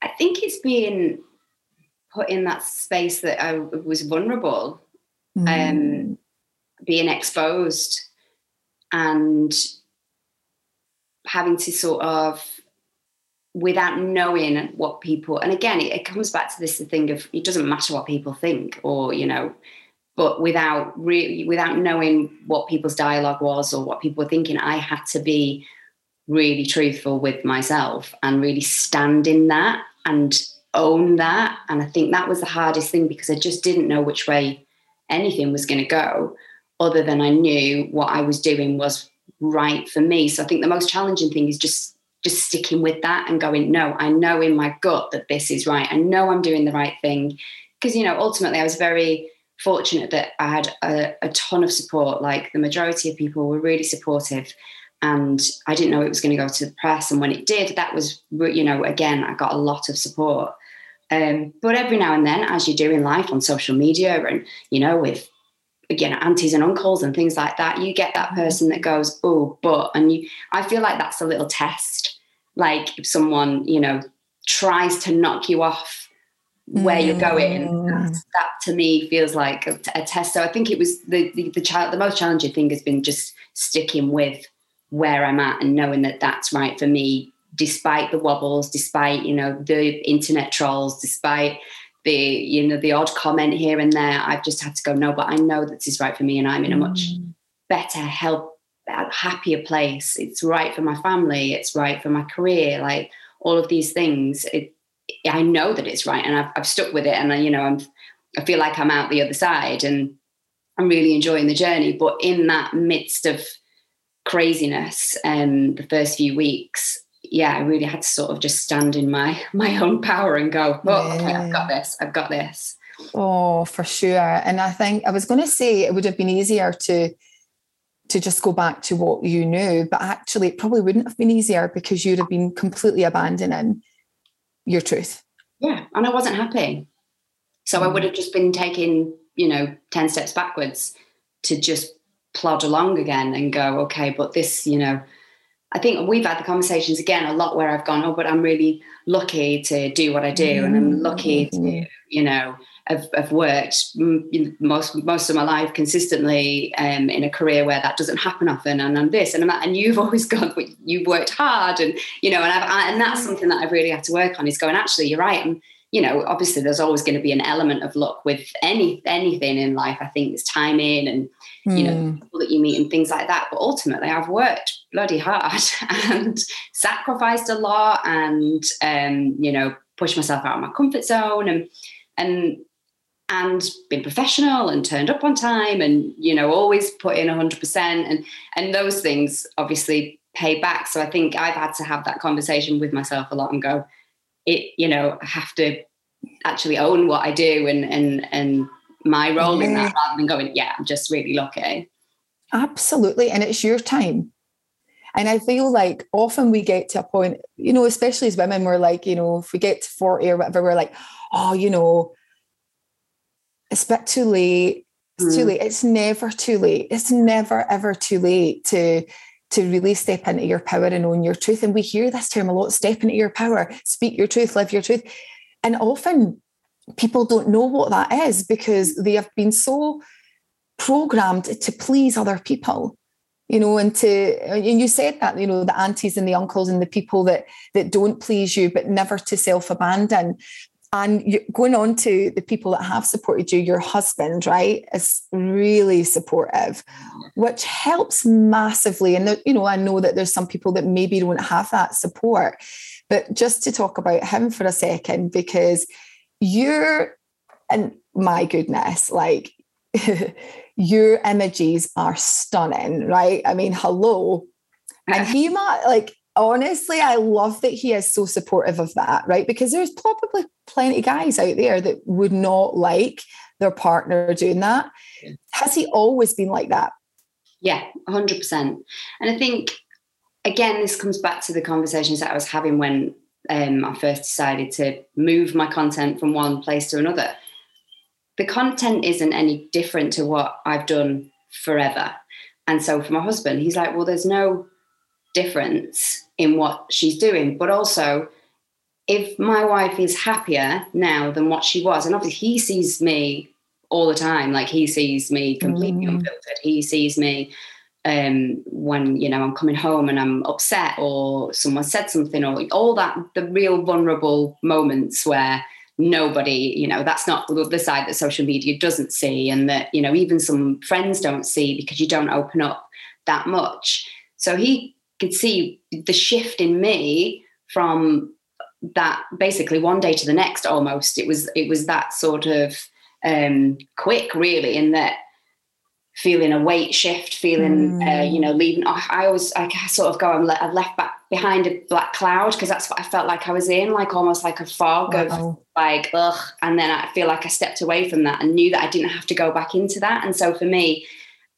i 0.00 0.08
think 0.16 0.42
it's 0.42 0.58
been 0.60 1.18
put 2.14 2.30
in 2.30 2.44
that 2.44 2.62
space 2.62 3.20
that 3.20 3.44
i 3.44 3.58
was 3.58 4.02
vulnerable 4.02 4.80
mm. 5.38 5.46
um 5.46 6.18
being 6.84 7.08
exposed 7.08 8.00
and 8.90 9.52
having 11.26 11.58
to 11.58 11.70
sort 11.70 12.02
of 12.02 12.61
without 13.54 14.00
knowing 14.00 14.56
what 14.76 15.00
people 15.00 15.38
and 15.38 15.52
again 15.52 15.80
it, 15.80 15.92
it, 15.92 16.04
comes 16.04 16.30
back 16.30 16.52
to 16.52 16.58
this 16.58 16.78
thing 16.78 17.10
of 17.10 17.28
it 17.32 17.44
doesn't 17.44 17.68
matter 17.68 17.92
what 17.92 18.06
people 18.06 18.32
think 18.32 18.80
or 18.82 19.12
you 19.12 19.26
know 19.26 19.54
but 20.16 20.40
without 20.40 20.98
really 20.98 21.44
without 21.44 21.76
knowing 21.76 22.30
what 22.46 22.68
people's 22.68 22.94
dialogue 22.94 23.42
was 23.42 23.74
or 23.74 23.84
what 23.84 24.00
people 24.00 24.24
were 24.24 24.30
thinking 24.30 24.56
i 24.56 24.76
had 24.76 25.04
to 25.04 25.18
be 25.18 25.66
really 26.28 26.64
truthful 26.64 27.18
with 27.18 27.44
myself 27.44 28.14
and 28.22 28.40
really 28.40 28.60
stand 28.60 29.26
in 29.26 29.48
that 29.48 29.84
and 30.06 30.42
own 30.74 31.16
that. 31.16 31.58
And 31.68 31.82
i 31.82 31.86
think 31.86 32.12
that 32.12 32.28
was 32.28 32.40
the 32.40 32.46
hardest 32.46 32.90
thing 32.90 33.08
because 33.08 33.30
i 33.30 33.34
just 33.34 33.62
didn't 33.62 33.88
know 33.88 34.02
which 34.02 34.26
way 34.26 34.66
anything 35.10 35.52
was 35.52 35.66
going 35.66 35.80
to 35.80 35.86
go 35.86 36.36
other 36.80 37.02
than 37.02 37.20
i 37.20 37.28
knew 37.28 37.84
what 37.90 38.06
i 38.06 38.20
was 38.20 38.40
doing 38.40 38.78
was 38.78 39.10
right 39.40 39.88
for 39.88 40.00
me. 40.00 40.28
So 40.28 40.42
i 40.42 40.46
think 40.46 40.62
the 40.62 40.68
most 40.68 40.88
challenging 40.88 41.30
thing 41.30 41.48
is 41.48 41.58
just 41.58 41.96
just 42.22 42.44
sticking 42.44 42.82
with 42.82 43.02
that 43.02 43.28
and 43.28 43.40
going, 43.40 43.70
no, 43.70 43.94
I 43.98 44.10
know 44.10 44.40
in 44.40 44.56
my 44.56 44.76
gut 44.80 45.10
that 45.10 45.28
this 45.28 45.50
is 45.50 45.66
right. 45.66 45.88
I 45.90 45.96
know 45.96 46.30
I'm 46.30 46.42
doing 46.42 46.64
the 46.64 46.72
right 46.72 46.94
thing. 47.00 47.38
Because, 47.80 47.96
you 47.96 48.04
know, 48.04 48.16
ultimately 48.16 48.60
I 48.60 48.64
was 48.64 48.76
very 48.76 49.28
fortunate 49.62 50.10
that 50.10 50.32
I 50.38 50.48
had 50.48 50.68
a, 50.82 51.14
a, 51.22 51.28
ton 51.30 51.64
of 51.64 51.72
support. 51.72 52.22
Like 52.22 52.50
the 52.52 52.58
majority 52.58 53.10
of 53.10 53.16
people 53.16 53.48
were 53.48 53.60
really 53.60 53.82
supportive. 53.82 54.54
And 55.00 55.40
I 55.66 55.74
didn't 55.74 55.90
know 55.90 56.02
it 56.02 56.08
was 56.08 56.20
going 56.20 56.36
to 56.36 56.42
go 56.42 56.48
to 56.48 56.66
the 56.66 56.74
press. 56.80 57.10
And 57.10 57.20
when 57.20 57.32
it 57.32 57.46
did, 57.46 57.74
that 57.74 57.92
was, 57.92 58.22
you 58.30 58.62
know, 58.62 58.84
again, 58.84 59.24
I 59.24 59.34
got 59.34 59.52
a 59.52 59.58
lot 59.58 59.88
of 59.88 59.98
support. 59.98 60.52
Um, 61.10 61.52
but 61.60 61.74
every 61.74 61.98
now 61.98 62.14
and 62.14 62.26
then, 62.26 62.44
as 62.44 62.68
you 62.68 62.74
do 62.74 62.90
in 62.90 63.02
life 63.02 63.32
on 63.32 63.40
social 63.40 63.76
media 63.76 64.24
and, 64.24 64.46
you 64.70 64.78
know, 64.78 64.96
with 64.96 65.28
you 66.00 66.08
know 66.08 66.16
aunties 66.16 66.54
and 66.54 66.62
uncles 66.62 67.02
and 67.02 67.14
things 67.14 67.36
like 67.36 67.56
that 67.56 67.80
you 67.80 67.92
get 67.92 68.14
that 68.14 68.34
person 68.34 68.68
that 68.68 68.80
goes 68.80 69.20
oh 69.22 69.58
but 69.62 69.90
and 69.94 70.12
you 70.12 70.28
i 70.52 70.62
feel 70.62 70.80
like 70.80 70.98
that's 70.98 71.20
a 71.20 71.26
little 71.26 71.46
test. 71.46 72.18
Like 72.54 72.98
if 72.98 73.06
someone 73.06 73.66
you 73.66 73.80
know 73.80 74.02
tries 74.46 74.98
to 75.04 75.14
knock 75.14 75.48
you 75.48 75.62
off 75.62 76.08
where 76.66 76.96
mm. 76.96 77.06
you're 77.06 77.20
going 77.20 77.86
that, 77.86 78.12
that, 78.34 78.50
to 78.62 78.74
me 78.74 79.08
feels 79.08 79.34
like 79.34 79.66
a, 79.66 79.78
a, 79.94 80.02
test. 80.04 80.34
So 80.34 80.42
i 80.42 80.48
think 80.48 80.70
it 80.70 80.78
was 80.78 81.02
the 81.04 81.32
the, 81.34 81.50
the 81.50 81.60
child 81.60 81.92
the 81.92 81.98
most 81.98 82.18
challenging 82.18 82.52
thing 82.52 82.70
has 82.70 82.82
been 82.82 83.02
just 83.02 83.34
sticking 83.54 84.10
with 84.10 84.46
where 84.90 85.24
i'm 85.24 85.40
at 85.40 85.62
and 85.62 85.74
knowing 85.74 86.02
that 86.02 86.20
that's 86.20 86.52
right 86.52 86.78
for 86.78 86.86
me 86.86 87.32
despite 87.54 88.10
the 88.10 88.18
wobbles 88.18 88.70
despite 88.70 89.24
you 89.24 89.34
know 89.34 89.58
the 89.62 90.08
internet 90.08 90.52
trolls 90.52 91.00
despite 91.00 91.58
the 92.04 92.12
you 92.12 92.66
know 92.66 92.76
the 92.76 92.92
odd 92.92 93.10
comment 93.14 93.52
here 93.52 93.78
and 93.78 93.92
there 93.92 94.20
i've 94.24 94.44
just 94.44 94.62
had 94.62 94.74
to 94.74 94.82
go 94.82 94.92
no 94.92 95.12
but 95.12 95.28
i 95.28 95.36
know 95.36 95.64
that 95.64 95.74
this 95.74 95.88
is 95.88 96.00
right 96.00 96.16
for 96.16 96.24
me 96.24 96.38
and 96.38 96.48
i'm 96.48 96.64
in 96.64 96.72
a 96.72 96.76
much 96.76 97.12
mm. 97.12 97.32
better 97.68 98.00
health 98.00 98.52
a 98.88 99.12
happier 99.12 99.62
place. 99.62 100.16
It's 100.18 100.42
right 100.42 100.74
for 100.74 100.82
my 100.82 101.00
family. 101.02 101.54
It's 101.54 101.74
right 101.74 102.02
for 102.02 102.10
my 102.10 102.22
career. 102.24 102.80
Like 102.80 103.10
all 103.40 103.58
of 103.58 103.68
these 103.68 103.92
things, 103.92 104.44
it, 104.52 104.74
I 105.26 105.42
know 105.42 105.72
that 105.74 105.86
it's 105.86 106.06
right, 106.06 106.24
and 106.24 106.36
I've, 106.36 106.50
I've 106.56 106.66
stuck 106.66 106.92
with 106.92 107.06
it, 107.06 107.14
and 107.14 107.32
I, 107.32 107.36
you 107.36 107.50
know, 107.50 107.62
I'm, 107.62 107.80
I 108.38 108.44
feel 108.44 108.58
like 108.58 108.78
I'm 108.78 108.90
out 108.90 109.10
the 109.10 109.22
other 109.22 109.34
side, 109.34 109.84
and 109.84 110.14
I'm 110.78 110.88
really 110.88 111.14
enjoying 111.14 111.46
the 111.46 111.54
journey. 111.54 111.92
But 111.92 112.16
in 112.20 112.46
that 112.46 112.72
midst 112.74 113.26
of 113.26 113.44
craziness, 114.24 115.16
um, 115.24 115.74
the 115.74 115.86
first 115.88 116.16
few 116.16 116.36
weeks, 116.36 117.01
yeah, 117.32 117.56
I 117.56 117.60
really 117.60 117.86
had 117.86 118.02
to 118.02 118.08
sort 118.08 118.30
of 118.30 118.40
just 118.40 118.62
stand 118.62 118.94
in 118.94 119.10
my 119.10 119.40
my 119.54 119.78
own 119.78 120.02
power 120.02 120.36
and 120.36 120.52
go, 120.52 120.78
oh, 120.86 121.12
okay, 121.12 121.32
I've 121.32 121.50
got 121.50 121.66
this, 121.66 121.96
I've 121.98 122.12
got 122.12 122.28
this. 122.28 122.76
Oh, 123.14 123.64
for 123.64 123.84
sure. 123.84 124.42
And 124.44 124.60
I 124.60 124.70
think 124.70 125.04
I 125.06 125.10
was 125.10 125.24
going 125.24 125.40
to 125.40 125.46
say 125.46 125.80
it 125.80 125.94
would 125.94 126.04
have 126.04 126.18
been 126.18 126.28
easier 126.28 126.72
to 126.72 127.14
to 128.10 128.20
just 128.20 128.42
go 128.42 128.52
back 128.52 128.82
to 128.82 128.96
what 128.96 129.24
you 129.24 129.46
knew, 129.46 129.88
but 129.90 130.02
actually 130.02 130.48
it 130.48 130.58
probably 130.58 130.82
wouldn't 130.82 131.08
have 131.08 131.16
been 131.16 131.30
easier 131.30 131.72
because 131.72 132.04
you'd 132.04 132.18
have 132.18 132.28
been 132.28 132.54
completely 132.54 133.02
abandoning 133.02 133.82
your 134.66 134.82
truth. 134.82 135.22
Yeah, 135.58 135.86
and 135.94 136.06
I 136.06 136.10
wasn't 136.10 136.36
happy. 136.36 136.86
So 137.64 137.80
mm. 137.80 137.84
I 137.84 137.86
would 137.86 138.04
have 138.04 138.12
just 138.12 138.34
been 138.34 138.52
taking, 138.52 139.14
you 139.36 139.48
know, 139.48 139.74
10 139.90 140.10
steps 140.10 140.34
backwards 140.34 140.94
to 141.44 141.58
just 141.58 141.94
plod 142.34 142.62
along 142.62 142.98
again 142.98 143.32
and 143.32 143.50
go, 143.50 143.80
okay, 143.80 144.10
but 144.10 144.34
this, 144.34 144.66
you 144.66 144.78
know, 144.78 145.00
I 145.74 145.78
think 145.78 146.08
we've 146.08 146.24
had 146.24 146.38
the 146.38 146.44
conversations 146.44 146.98
again 146.98 147.24
a 147.24 147.32
lot 147.32 147.56
where 147.56 147.70
I've 147.70 147.84
gone, 147.84 148.04
oh, 148.04 148.12
but 148.12 148.26
I'm 148.26 148.42
really 148.42 148.82
lucky 149.06 149.62
to 149.62 149.92
do 149.92 150.12
what 150.12 150.24
I 150.24 150.30
do, 150.30 150.62
mm. 150.62 150.64
and 150.64 150.76
I'm 150.76 151.02
lucky 151.02 151.46
to, 151.46 151.56
mm-hmm. 151.56 151.86
you 152.08 152.22
know, 152.22 152.56
have, 152.86 153.08
have 153.14 153.32
worked 153.32 153.76
most 153.96 154.96
most 155.04 155.30
of 155.30 155.36
my 155.36 155.42
life 155.42 155.72
consistently 155.72 156.74
um, 156.76 157.08
in 157.08 157.24
a 157.24 157.30
career 157.30 157.64
where 157.64 157.80
that 157.80 157.96
doesn't 157.96 158.18
happen 158.18 158.48
often, 158.48 158.80
and 158.80 158.98
I'm 158.98 159.10
this 159.10 159.34
and 159.34 159.42
I'm 159.42 159.48
that, 159.48 159.66
and 159.66 159.76
you've 159.76 159.98
always 160.04 160.26
gone, 160.26 160.52
but 160.54 160.66
you've 160.84 161.06
worked 161.06 161.30
hard, 161.30 161.80
and 161.80 161.98
you 162.20 162.30
know, 162.30 162.42
and 162.42 162.52
I've, 162.52 162.70
I, 162.70 162.90
and 162.90 163.00
that's 163.00 163.24
something 163.24 163.48
that 163.48 163.62
I've 163.62 163.72
really 163.72 163.90
had 163.90 164.04
to 164.04 164.12
work 164.12 164.38
on 164.38 164.46
is 164.46 164.58
going. 164.58 164.76
Actually, 164.76 165.06
you're 165.06 165.18
right. 165.18 165.44
I'm, 165.44 165.62
you 165.90 166.00
know, 166.00 166.24
obviously 166.24 166.62
there's 166.62 166.80
always 166.80 167.02
going 167.02 167.16
to 167.16 167.20
be 167.20 167.32
an 167.32 167.42
element 167.42 167.82
of 167.82 167.94
luck 167.94 168.24
with 168.24 168.50
any 168.62 169.02
anything 169.06 169.58
in 169.58 169.74
life. 169.74 169.98
I 170.00 170.06
think 170.06 170.30
there's 170.30 170.42
timing 170.42 171.06
and 171.08 171.28
you 171.64 171.84
know 171.84 171.94
hmm. 171.94 172.14
people 172.16 172.40
that 172.40 172.50
you 172.50 172.60
meet 172.60 172.80
and 172.80 172.90
things 172.90 173.10
like 173.10 173.28
that. 173.28 173.48
But 173.50 173.58
ultimately, 173.58 174.08
I've 174.08 174.28
worked 174.28 174.81
bloody 174.92 175.18
hard 175.18 175.62
and 176.10 176.38
sacrificed 176.72 177.48
a 177.48 177.54
lot, 177.54 178.00
and 178.04 178.62
um, 178.82 179.36
you 179.38 179.52
know, 179.52 179.74
pushed 179.96 180.16
myself 180.16 180.44
out 180.44 180.56
of 180.56 180.62
my 180.62 180.72
comfort 180.76 181.04
zone, 181.04 181.48
and 181.48 181.68
and 182.16 182.58
and 183.28 183.70
been 183.88 184.02
professional 184.02 184.68
and 184.68 184.84
turned 184.84 185.10
up 185.10 185.24
on 185.24 185.34
time, 185.34 185.80
and 185.80 186.14
you 186.18 186.34
know, 186.34 186.52
always 186.52 186.90
put 186.92 187.16
in 187.16 187.28
100 187.28 187.58
percent, 187.58 188.06
and 188.06 188.24
and 188.56 188.74
those 188.74 189.00
things 189.00 189.46
obviously 189.58 190.20
pay 190.34 190.60
back. 190.60 190.86
So 190.86 191.00
I 191.00 191.10
think 191.10 191.36
I've 191.36 191.54
had 191.54 191.72
to 191.74 191.84
have 191.84 192.04
that 192.04 192.20
conversation 192.20 192.80
with 192.80 192.92
myself 192.92 193.28
a 193.30 193.34
lot 193.34 193.52
and 193.52 193.62
go 193.62 193.84
it 194.46 194.72
you 194.76 194.88
know 194.88 195.18
I 195.20 195.26
have 195.26 195.54
to 195.54 195.82
actually 196.44 196.78
own 196.78 197.08
what 197.08 197.24
I 197.24 197.32
do 197.32 197.66
and 197.66 197.84
and 197.84 198.26
and 198.32 198.68
my 199.04 199.34
role 199.34 199.60
yeah. 199.60 199.68
in 199.68 199.74
that 199.74 199.94
rather 199.94 200.16
than 200.16 200.26
going 200.26 200.52
yeah 200.54 200.72
I'm 200.78 200.84
just 200.84 201.10
really 201.10 201.34
lucky 201.34 201.90
absolutely 202.52 203.30
and 203.30 203.42
it's 203.42 203.64
your 203.64 203.78
time 203.78 204.32
and 205.14 205.28
I 205.28 205.38
feel 205.38 205.70
like 205.70 206.08
often 206.12 206.50
we 206.50 206.62
get 206.62 206.88
to 206.90 207.00
a 207.00 207.04
point 207.04 207.38
you 207.56 207.72
know 207.72 207.84
especially 207.84 208.28
as 208.28 208.36
women 208.36 208.64
we're 208.64 208.78
like 208.78 209.06
you 209.06 209.16
know 209.16 209.38
if 209.38 209.52
we 209.52 209.58
get 209.58 209.82
to 209.82 209.88
40 209.90 210.30
or 210.30 210.36
whatever 210.36 210.62
we're 210.62 210.74
like 210.74 210.94
oh 211.32 211.52
you 211.52 211.70
know 211.70 212.12
it's 213.70 213.84
a 213.84 213.88
bit 213.88 214.06
too 214.06 214.24
late 214.24 214.86
it's 215.18 215.26
mm. 215.26 215.36
too 215.36 215.44
late 215.44 215.60
it's 215.60 215.84
never 215.84 216.30
too 216.30 216.58
late 216.58 216.88
it's 216.90 217.10
never 217.10 217.70
ever 217.70 217.94
too 217.94 218.18
late 218.18 218.64
to 218.66 219.04
to 219.52 219.70
really 219.70 219.94
step 219.94 220.26
into 220.26 220.44
your 220.44 220.58
power 220.58 220.86
and 220.86 221.04
own 221.04 221.22
your 221.22 221.34
truth. 221.34 221.62
And 221.62 221.74
we 221.74 221.82
hear 221.82 222.10
this 222.10 222.28
term 222.30 222.48
a 222.48 222.52
lot 222.52 222.72
step 222.72 223.02
into 223.02 223.14
your 223.14 223.30
power, 223.30 223.70
speak 223.84 224.16
your 224.16 224.26
truth, 224.26 224.56
live 224.56 224.72
your 224.72 224.82
truth. 224.82 225.02
And 225.62 225.76
often 225.76 226.40
people 226.96 227.24
don't 227.24 227.48
know 227.48 227.64
what 227.64 227.90
that 227.90 228.12
is 228.12 228.44
because 228.44 228.96
they 228.96 229.12
have 229.12 229.28
been 229.36 229.52
so 229.52 230.02
programmed 230.78 231.44
to 231.44 231.72
please 231.72 232.16
other 232.16 232.38
people 232.38 232.96
you 233.52 233.60
know 233.60 233.78
and 233.78 233.94
to 233.94 234.08
and 234.48 234.80
you 234.80 234.88
said 234.88 235.20
that 235.20 235.38
you 235.38 235.46
know 235.46 235.62
the 235.62 235.78
aunties 235.78 236.16
and 236.16 236.26
the 236.26 236.34
uncles 236.34 236.68
and 236.68 236.82
the 236.82 236.86
people 236.86 237.22
that 237.22 237.46
that 237.74 237.92
don't 237.92 238.18
please 238.18 238.56
you 238.56 238.70
but 238.70 238.88
never 238.88 239.18
to 239.18 239.36
self 239.36 239.70
abandon 239.70 240.36
and 240.94 241.40
going 241.52 241.74
on 241.74 241.96
to 241.96 242.30
the 242.36 242.42
people 242.42 242.72
that 242.72 242.82
have 242.82 243.06
supported 243.06 243.50
you, 243.50 243.58
your 243.58 243.78
husband, 243.78 244.44
right, 244.46 244.84
is 244.92 245.22
really 245.32 246.04
supportive, 246.04 246.84
which 247.34 247.64
helps 247.64 248.26
massively. 248.26 249.16
And, 249.16 249.40
you 249.46 249.54
know, 249.54 249.64
I 249.64 249.76
know 249.76 250.00
that 250.00 250.16
there's 250.16 250.34
some 250.34 250.46
people 250.46 250.70
that 250.72 250.84
maybe 250.84 251.18
don't 251.18 251.40
have 251.40 251.70
that 251.70 251.94
support. 251.94 252.62
But 253.08 253.32
just 253.32 253.62
to 253.62 253.72
talk 253.72 253.96
about 253.96 254.22
him 254.22 254.50
for 254.50 254.64
a 254.64 254.72
second, 254.72 255.32
because 255.32 255.86
you're, 256.40 257.16
and 257.70 257.94
my 258.14 258.44
goodness, 258.44 259.10
like 259.10 259.52
your 260.76 261.20
images 261.24 261.90
are 261.96 262.16
stunning, 262.16 263.06
right? 263.06 263.42
I 263.44 263.54
mean, 263.54 263.72
hello. 263.72 264.44
And 265.06 265.26
he 265.26 265.48
might, 265.48 265.82
like, 265.86 266.14
honestly, 266.36 267.00
I 267.00 267.16
love 267.16 267.60
that 267.60 267.72
he 267.72 267.92
is 267.92 268.12
so 268.12 268.24
supportive 268.24 268.78
of 268.78 268.94
that, 268.94 269.24
right? 269.26 269.46
Because 269.46 269.72
there's 269.72 269.90
probably 269.90 270.44
plenty 270.66 270.98
of 270.98 271.04
guys 271.04 271.38
out 271.38 271.56
there 271.56 271.80
that 271.80 271.98
would 272.06 272.32
not 272.32 272.76
like 272.76 273.22
their 273.60 273.70
partner 273.70 274.32
doing 274.34 274.60
that. 274.60 274.90
Has 275.52 275.74
he 275.74 275.86
always 275.86 276.34
been 276.34 276.48
like 276.48 276.70
that? 276.70 276.92
Yeah, 277.60 277.84
100%. 278.08 278.52
And 279.20 279.30
I 279.30 279.38
think, 279.38 279.70
again, 280.44 280.80
this 280.80 281.00
comes 281.00 281.18
back 281.18 281.42
to 281.42 281.52
the 281.52 281.60
conversations 281.60 282.20
that 282.20 282.30
I 282.30 282.34
was 282.34 282.48
having 282.48 282.78
when 282.78 283.14
um, 283.50 283.84
I 283.84 283.94
first 283.94 284.22
decided 284.22 284.72
to 284.72 285.02
move 285.16 285.54
my 285.54 285.70
content 285.70 286.18
from 286.18 286.32
one 286.32 286.62
place 286.62 286.90
to 286.90 286.98
another. 286.98 287.34
The 288.38 288.44
content 288.44 289.04
isn't 289.04 289.32
any 289.32 289.68
different 289.72 290.12
to 290.14 290.24
what 290.24 290.60
I've 290.64 290.86
done 290.86 291.30
forever. 291.50 292.12
And 292.66 292.82
so 292.82 293.02
for 293.02 293.12
my 293.12 293.20
husband, 293.20 293.60
he's 293.60 293.76
like, 293.76 293.94
well, 293.94 294.06
there's 294.06 294.26
no 294.26 294.66
difference 295.34 296.24
in 296.38 296.56
what 296.56 296.86
she's 296.90 297.18
doing. 297.18 297.58
But 297.58 297.70
also, 297.70 298.28
if 299.08 299.38
my 299.38 299.64
wife 299.64 299.98
is 299.98 300.18
happier 300.18 300.86
now 300.92 301.30
than 301.30 301.48
what 301.48 301.64
she 301.64 301.84
was, 301.84 302.06
and 302.06 302.14
obviously 302.14 302.48
he 302.48 302.58
sees 302.58 303.02
me 303.02 303.50
all 303.90 304.08
the 304.08 304.14
time, 304.14 304.52
like 304.52 304.68
he 304.68 304.86
sees 304.86 305.30
me 305.30 305.56
completely 305.58 306.06
mm. 306.06 306.10
unfiltered. 306.10 306.58
He 306.62 306.80
sees 306.80 307.18
me 307.18 307.52
um, 308.04 308.62
when 308.66 309.20
you 309.20 309.28
know 309.28 309.42
I'm 309.42 309.54
coming 309.54 309.74
home 309.74 310.08
and 310.08 310.18
I'm 310.18 310.42
upset 310.44 310.94
or 310.98 311.52
someone 311.52 311.84
said 311.84 312.10
something 312.10 312.44
or 312.44 312.62
all 312.72 312.94
that 312.94 313.16
the 313.34 313.46
real 313.46 313.82
vulnerable 313.82 314.58
moments 314.62 315.24
where 315.24 315.64
nobody 315.98 316.74
you 316.76 316.86
know 316.86 317.02
that's 317.02 317.26
not 317.26 317.46
the 317.48 317.78
side 317.78 318.08
that 318.08 318.14
social 318.14 318.46
media 318.46 318.78
doesn't 318.78 319.12
see 319.12 319.50
and 319.50 319.68
that 319.68 319.88
you 319.92 320.00
know 320.00 320.14
even 320.14 320.40
some 320.40 320.80
friends 320.80 321.20
don't 321.20 321.44
see 321.44 321.76
because 321.76 322.00
you 322.00 322.08
don't 322.08 322.30
open 322.30 322.62
up 322.62 322.88
that 323.26 323.46
much 323.46 324.08
so 324.36 324.56
he 324.56 324.96
could 325.20 325.34
see 325.34 325.80
the 325.92 326.12
shift 326.12 326.60
in 326.60 326.80
me 326.80 327.44
from 327.68 328.32
that 328.94 329.22
basically 329.38 329.78
one 329.78 330.00
day 330.00 330.12
to 330.12 330.26
the 330.26 330.32
next 330.32 330.66
almost 330.66 331.18
it 331.18 331.26
was 331.26 331.48
it 331.54 331.68
was 331.68 331.86
that 331.86 332.12
sort 332.12 332.46
of 332.46 332.76
um 333.24 333.76
quick 333.96 334.34
really 334.34 334.74
in 334.74 334.92
that 334.92 335.16
feeling 336.16 336.52
a 336.52 336.60
weight 336.60 336.94
shift 336.94 337.34
feeling 337.34 338.00
mm. 338.00 338.20
uh, 338.20 338.24
you 338.24 338.40
know 338.40 338.52
leaving 338.52 338.84
i 338.86 339.26
always 339.26 339.52
i 339.54 339.68
sort 339.86 340.08
of 340.08 340.18
go 340.18 340.30
i'm 340.32 340.44
le- 340.44 340.58
i 340.60 340.70
left 340.72 340.96
back 340.96 341.16
behind 341.32 341.66
a 341.66 341.82
black 341.88 342.12
cloud 342.12 342.52
because 342.52 342.68
that's 342.68 342.90
what 342.90 343.00
i 343.00 343.02
felt 343.02 343.26
like 343.26 343.48
i 343.48 343.52
was 343.52 343.70
in 343.70 343.94
like 343.94 344.14
almost 344.14 344.44
like 344.44 344.60
a 344.60 344.66
fog 344.66 345.14
wow. 345.14 345.22
of 345.22 345.58
like 345.74 346.10
ugh. 346.12 346.38
And 346.60 346.78
then 346.78 346.90
i 346.90 347.10
feel 347.14 347.26
like 347.26 347.46
i 347.46 347.48
stepped 347.48 347.80
away 347.80 348.10
from 348.10 348.24
that 348.24 348.42
and 348.42 348.54
knew 348.54 348.70
that 348.70 348.84
i 348.84 348.90
didn't 348.90 349.08
have 349.08 349.24
to 349.26 349.34
go 349.34 349.50
back 349.50 349.74
into 349.74 349.98
that. 350.00 350.24
And 350.26 350.36
so 350.36 350.52
for 350.52 350.66
me 350.66 351.06